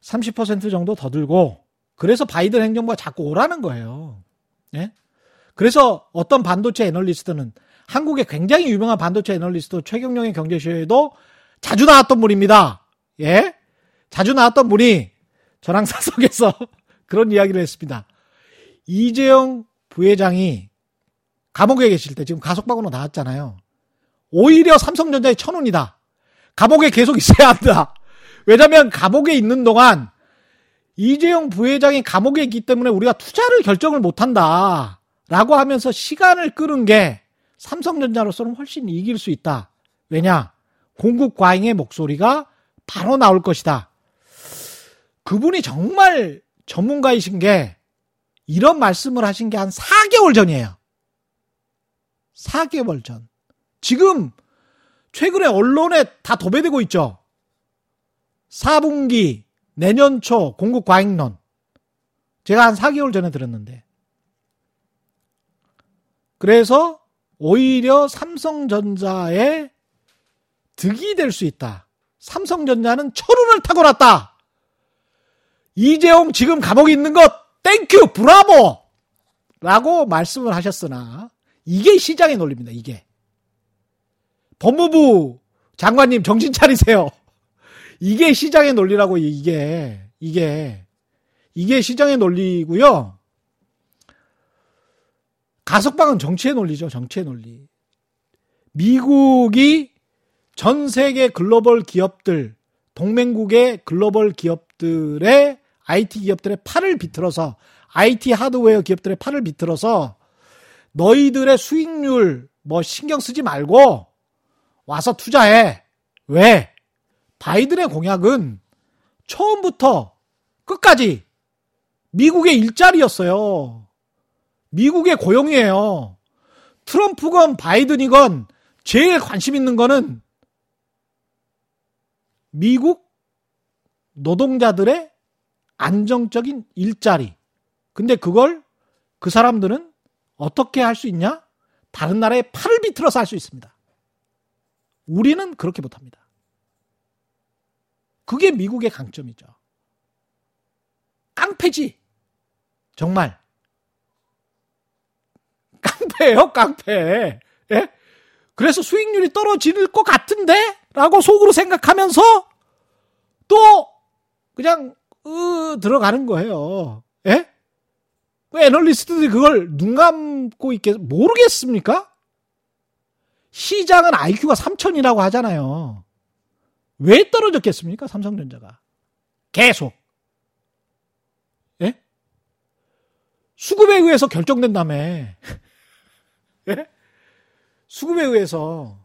[0.00, 1.64] 30% 정도 더 들고
[1.96, 4.22] 그래서 바이든 행정부가 자꾸 오라는 거예요.
[4.76, 4.92] 예?
[5.56, 7.52] 그래서 어떤 반도체 애널리스트는
[7.88, 11.10] 한국의 굉장히 유명한 반도체 애널리스트 최경영의 경제쇼에도
[11.60, 12.86] 자주 나왔던 분입니다.
[13.22, 13.56] 예?
[14.08, 15.10] 자주 나왔던 분이
[15.62, 16.54] 저랑 사석에서
[17.06, 18.06] 그런 이야기를 했습니다.
[18.86, 20.70] 이재용 부회장이
[21.56, 23.56] 감옥에 계실 때 지금 가석방으로 나왔잖아요.
[24.30, 25.98] 오히려 삼성전자의 천운이다.
[26.54, 27.94] 감옥에 계속 있어야 한다.
[28.44, 30.10] 왜냐하면 감옥에 있는 동안
[30.96, 35.00] 이재용 부회장이 감옥에 있기 때문에 우리가 투자를 결정을 못 한다.
[35.30, 37.22] 라고 하면서 시간을 끄는 게
[37.56, 39.70] 삼성전자로서는 훨씬 이길 수 있다.
[40.10, 40.52] 왜냐?
[40.98, 42.44] 공급 과잉의 목소리가
[42.86, 43.88] 바로 나올 것이다.
[45.24, 47.76] 그분이 정말 전문가이신 게
[48.46, 50.76] 이런 말씀을 하신 게 한 4개월 전이에요.
[52.36, 53.28] 4개월 전.
[53.80, 54.30] 지금
[55.12, 57.18] 최근에 언론에 다 도배되고 있죠.
[58.50, 61.38] 4분기 내년 초 공급 과잉론.
[62.44, 63.84] 제가 한 4개월 전에 들었는데.
[66.38, 67.00] 그래서
[67.38, 69.70] 오히려 삼성전자에
[70.76, 71.86] 득이 될 수 있다.
[72.18, 74.36] 삼성전자는 천운을 타고 났다.
[75.74, 77.32] 이재용 지금 감옥에 있는 것
[77.62, 78.78] thank you 브라보
[79.60, 81.30] 라고 말씀을 하셨으나
[81.66, 82.70] 이게 시장의 논리입니다.
[82.72, 83.04] 이게
[84.58, 85.40] 법무부
[85.76, 87.10] 장관님 정신 차리세요.
[88.00, 90.86] 이게 시장의 논리라고 이게 이게
[91.54, 93.18] 이게 시장의 논리고요.
[95.64, 96.88] 가석방은 정치의 논리죠.
[96.88, 97.66] 정치의 논리.
[98.72, 99.90] 미국이
[100.54, 102.54] 전 세계 글로벌 기업들,
[102.94, 107.56] 동맹국의 글로벌 기업들의 IT 기업들의 팔을 비틀어서
[107.88, 110.16] IT 하드웨어 기업들의 팔을 비틀어서
[110.96, 114.06] 너희들의 수익률 뭐 신경 쓰지 말고
[114.86, 115.82] 와서 투자해.
[116.26, 116.74] 왜?
[117.38, 118.60] 바이든의 공약은
[119.26, 120.16] 처음부터
[120.64, 121.24] 끝까지
[122.10, 123.86] 미국의 일자리였어요.
[124.70, 126.16] 미국의 고용이에요.
[126.86, 128.46] 트럼프건 바이든이건
[128.82, 130.22] 제일 관심 있는 거는
[132.50, 133.12] 미국
[134.12, 135.10] 노동자들의
[135.76, 137.34] 안정적인 일자리.
[137.92, 138.62] 근데 그걸
[139.18, 139.92] 그 사람들은
[140.36, 141.42] 어떻게 할 수 있냐?
[141.92, 143.74] 다른 나라에 팔을 비틀어서 할 수 있습니다.
[145.06, 146.26] 우리는 그렇게 못합니다.
[148.24, 149.46] 그게 미국의 강점이죠.
[151.34, 151.98] 깡패지.
[152.96, 153.38] 정말.
[155.80, 157.40] 깡패예요, 깡패.
[157.70, 157.88] 예?
[158.54, 160.54] 그래서 수익률이 떨어질 것 같은데?
[160.92, 162.48] 라고 속으로 생각하면서
[163.48, 163.88] 또
[164.54, 164.94] 그냥
[165.26, 167.04] 으 들어가는 거예요.
[167.26, 167.48] 예?
[168.56, 172.10] 왜 애널리스트들이 그걸 눈 감고 있겠 모르겠습니까?
[173.50, 176.04] 시장은 IQ가 3000이라고 하잖아요.
[176.98, 178.06] 왜 떨어졌겠습니까?
[178.06, 178.80] 삼성전자가.
[179.52, 179.92] 계속.
[181.82, 182.00] 예?
[183.56, 184.94] 수급에 의해서 결정된다며.
[186.68, 186.86] 예?
[187.88, 188.98] 수급에 의해서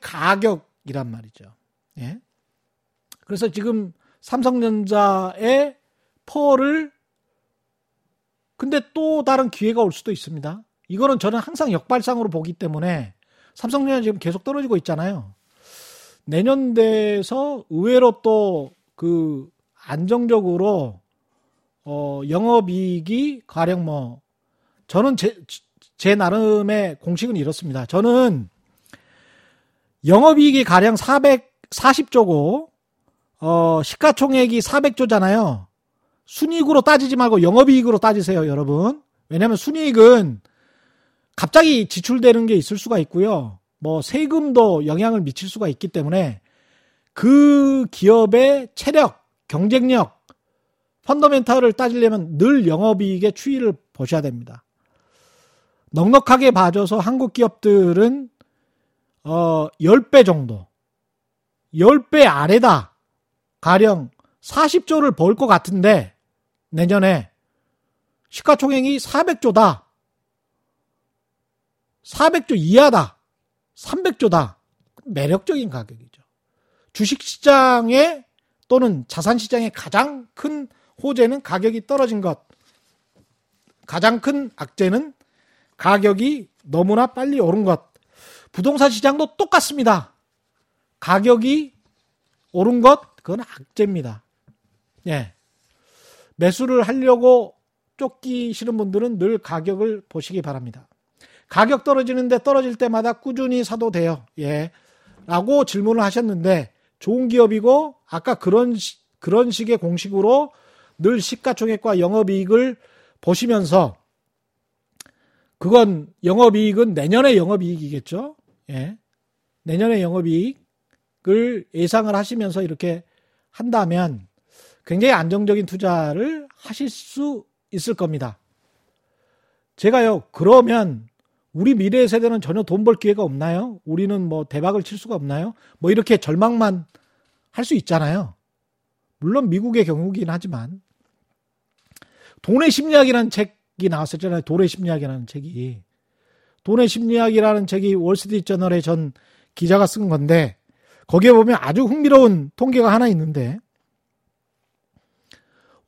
[0.00, 1.54] 가격이란 말이죠.
[1.98, 2.20] 예?
[3.26, 5.76] 그래서 지금 삼성전자의
[6.26, 6.92] 펄을
[8.62, 10.62] 근데 또 다른 기회가 올 수도 있습니다.
[10.86, 13.14] 이거는 저는 항상 역발상으로 보기 때문에
[13.54, 15.34] 삼성전자 지금 계속 떨어지고 있잖아요.
[16.24, 18.70] 내년 돼서 의외로 또
[19.02, 19.48] 그
[19.84, 21.00] 안정적으로
[21.84, 24.20] 어 영업이익이 가령 뭐
[24.86, 25.36] 저는 제,
[25.96, 27.84] 제 나름의 공식은 이렇습니다.
[27.86, 28.48] 저는
[30.06, 32.68] 영업이익이 가령 440조고
[33.40, 35.66] 어 시가총액이 400조잖아요.
[36.26, 39.02] 순이익으로 따지지 말고 영업이익으로 따지세요, 여러분.
[39.28, 40.40] 왜냐하면 순이익은
[41.36, 43.58] 갑자기 지출되는 게 있을 수가 있고요.
[43.78, 46.40] 뭐 세금도 영향을 미칠 수가 있기 때문에
[47.14, 50.22] 그 기업의 체력, 경쟁력,
[51.04, 54.64] 펀더멘탈을 따지려면 늘 영업이익의 추이를 보셔야 됩니다.
[55.90, 58.30] 넉넉하게 봐줘서 한국 기업들은
[59.24, 60.66] 어 10배 정도
[61.74, 62.96] 10배 아래다.
[63.60, 64.10] 가령
[64.40, 66.11] 40조를 벌 것 같은데
[66.72, 67.30] 내년에
[68.30, 69.82] 시가총액이 400조다.
[72.04, 73.18] 400조 이하다.
[73.76, 74.56] 300조다.
[75.04, 76.22] 매력적인 가격이죠.
[76.92, 78.24] 주식시장에
[78.68, 80.66] 또는 자산시장의 가장 큰
[81.02, 82.46] 호재는 가격이 떨어진 것.
[83.86, 85.12] 가장 큰 악재는
[85.76, 87.92] 가격이 너무나 빨리 오른 것.
[88.50, 90.14] 부동산 시장도 똑같습니다.
[91.00, 91.74] 가격이
[92.52, 94.22] 오른 것, 그건 악재입니다.
[95.08, 95.34] 예.
[96.42, 97.54] 매수를 하려고
[97.98, 100.88] 쫓기시는 분들은 늘 가격을 보시기 바랍니다.
[101.48, 104.26] 가격 떨어지는데 떨어질 때마다 꾸준히 사도 돼요.
[104.38, 104.72] 예.
[105.26, 108.74] 라고 질문을 하셨는데 좋은 기업이고 아까 그런
[109.20, 110.50] 그런 식의 공식으로
[110.98, 112.76] 늘 시가총액과 영업이익을
[113.20, 113.96] 보시면서
[115.58, 118.34] 그건 영업이익은 내년의 영업이익이겠죠.
[118.70, 118.96] 예.
[119.62, 123.04] 내년의 영업이익을 예상을 하시면서 이렇게
[123.50, 124.26] 한다면
[124.84, 128.38] 굉장히 안정적인 투자를 하실 수 있을 겁니다.
[129.76, 131.06] 제가요, 그러면
[131.52, 133.80] 우리 미래 세대는 전혀 돈 벌 기회가 없나요?
[133.84, 135.54] 우리는 뭐 대박을 칠 수가 없나요?
[135.78, 136.86] 뭐 이렇게 절망만
[137.50, 138.34] 할 수 있잖아요.
[139.18, 140.80] 물론 미국의 경우긴 하지만
[142.40, 144.40] 돈의 심리학이라는 책이 나왔었잖아요.
[144.42, 145.82] 돈의 심리학이라는 책이.
[146.64, 149.12] 돈의 심리학이라는 책이 월스트리트 저널의 전
[149.54, 150.56] 기자가 쓴 건데
[151.06, 153.58] 거기에 보면 아주 흥미로운 통계가 하나 있는데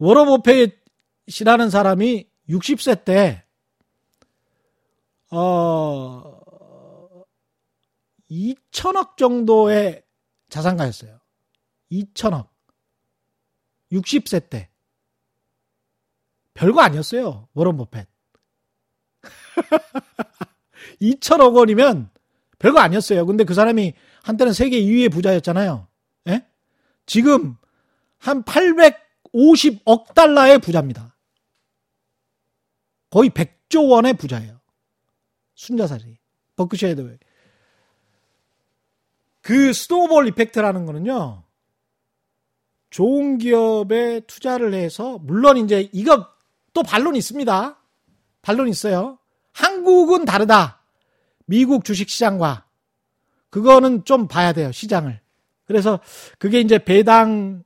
[0.05, 3.43] 워러 버핏이라는 사람이 60세 때
[5.31, 7.25] 어,
[8.31, 10.03] 2천억 정도의
[10.51, 11.19] 자산가였어요.
[11.91, 12.49] 2천억.
[13.93, 14.69] 60세 때.
[16.53, 17.49] 별거 아니었어요.
[17.55, 18.07] 워런 버펫.
[21.01, 22.11] 2천억 원이면
[22.59, 23.25] 별거 아니었어요.
[23.25, 25.89] 근데 그 사람이 한때는 세계 2위의 부자였잖아요.
[26.29, 26.47] 예?
[27.07, 27.57] 지금
[28.19, 28.43] 한
[29.35, 31.17] 50억 달러의 부자입니다.
[33.11, 34.61] 거의 100조 원의 부자예요.
[35.55, 36.19] 순자살이.
[36.57, 37.19] 버크셔 헤드웨이.
[39.41, 41.43] 그 스노볼 이펙트라는 거는요.
[42.91, 46.29] 좋은 기업에 투자를 해서 물론 이제 이거
[46.73, 47.77] 또 반론 있습니다.
[48.41, 49.19] 반론 있어요.
[49.53, 50.81] 한국은 다르다.
[51.47, 52.67] 미국 주식 시장과
[53.51, 54.73] 그거는 좀 봐야 돼요.
[54.73, 55.21] 시장을.
[55.67, 56.01] 그래서
[56.39, 57.65] 그게 이제 배당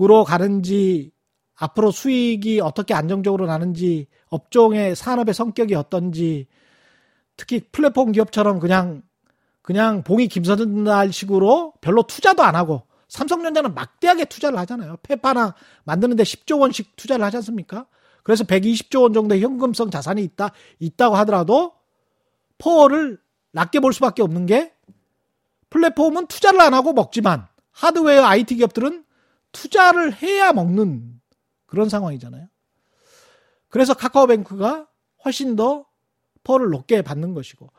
[0.00, 1.12] 으로 가는지
[1.54, 6.48] 앞으로 수익이 어떻게 안정적으로 나는지 업종의 산업의 성격이 어떤지
[7.36, 9.02] 특히 플랫폼 기업처럼 그냥
[9.62, 14.96] 그냥 봉이 김선달 식으로 별로 투자도 안 하고 삼성전자는 막대하게 투자를 하잖아요.
[15.02, 17.86] 페파나 만드는데 10조 원씩 투자를 하지 않습니까?
[18.24, 21.74] 그래서 120조 원 정도의 현금성 자산이 있다 있다고 하더라도
[22.58, 23.18] 포어를
[23.52, 24.72] 낮게 볼 수밖에 없는 게
[25.70, 29.03] 플랫폼은 투자를 안 하고 먹지만 하드웨어 IT 기업들은
[29.54, 31.20] 투자를 해야 먹는
[31.64, 32.46] 그런 상황이잖아요.
[33.70, 34.86] 그래서 카카오뱅크가
[35.24, 35.86] 훨씬 더
[36.42, 37.70] 퍼를 높게 받는 것이고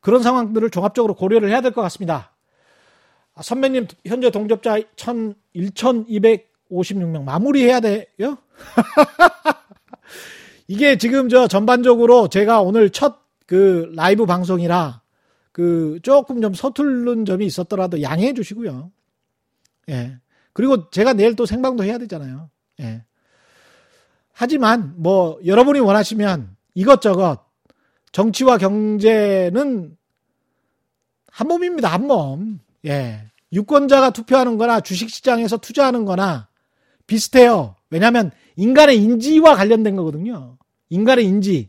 [0.00, 2.34] 그런 상황들을 종합적으로 고려를 해야 될 것 같습니다.
[3.34, 4.86] 아, 선배님 현재 동접자 1
[5.54, 8.38] 1256명 마무리해야 돼요?
[10.66, 15.02] 이게 지금 저 전반적으로 제가 오늘 첫 그 라이브 방송이라
[15.50, 18.92] 그 조금 좀 서툴른 점이 있었더라도 양해해 주시고요.
[19.88, 20.18] 예.
[20.52, 22.50] 그리고 제가 내일 또 생방도 해야 되잖아요.
[22.80, 23.04] 예.
[24.32, 27.40] 하지만 뭐 여러분이 원하시면 이것저것
[28.12, 29.96] 정치와 경제는
[31.30, 31.88] 한 몸입니다.
[31.88, 32.60] 한 몸.
[32.86, 33.30] 예.
[33.52, 36.48] 유권자가 투표하는 거나 주식시장에서 투자하는 거나
[37.06, 37.74] 비슷해요.
[37.90, 40.56] 왜냐하면 인간의 인지와 관련된 거거든요.
[40.90, 41.68] 인간의 인지,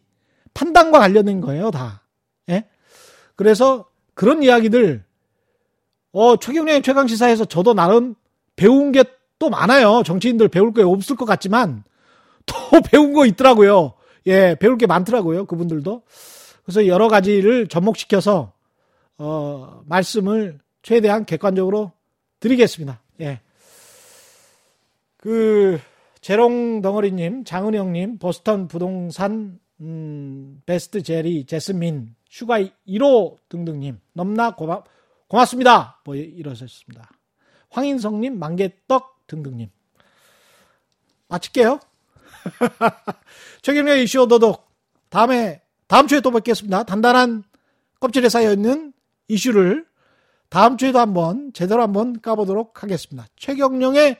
[0.53, 2.07] 판단과 관련된 거예요, 다.
[2.49, 2.67] 예?
[3.36, 5.03] 그래서 그런 이야기들,
[6.11, 8.15] 어, 최경련의 최강시사에서 저도 나름
[8.62, 9.03] 배운 게
[9.41, 10.03] 또 많아요.
[10.05, 11.84] 정치인들 배울 게 없을 것 같지만
[12.45, 12.55] 또
[12.91, 13.93] 배운 거 있더라고요.
[14.28, 15.47] 예, 배울 게 많더라고요.
[15.47, 16.03] 그분들도.
[16.64, 18.53] 그래서 여러 가지를 접목시켜서
[19.18, 21.91] 어, 말씀을 최대한 객관적으로
[22.39, 23.01] 드리겠습니다.
[23.22, 23.39] 예.
[25.18, 25.80] 그
[26.22, 33.99] 재롱 덩어리 님, 장은영 님, 보스턴 부동산 음, 베스트 제리, 제스민, 슈가 1호 등등 님
[34.14, 34.84] 넘나 고마,
[35.28, 35.99] 고맙습니다.
[36.05, 37.09] 뭐 이러셨습니다.
[37.72, 39.69] 황인성님, 만개떡 등등님
[41.28, 41.80] 마칠게요.
[43.62, 44.69] 최경영의 이슈 오도독
[45.09, 46.84] 다음에 다음 주에 또 뵙겠습니다.
[46.84, 47.43] 단단한
[47.99, 48.93] 껍질에 쌓여 있는
[49.28, 49.86] 이슈를
[50.49, 53.28] 다음 주에도 한번 제대로 한번 까보도록 하겠습니다.
[53.38, 54.17] 최경령의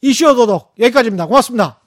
[0.00, 1.26] 이슈 오도독 여기까지입니다.
[1.26, 1.81] 고맙습니다.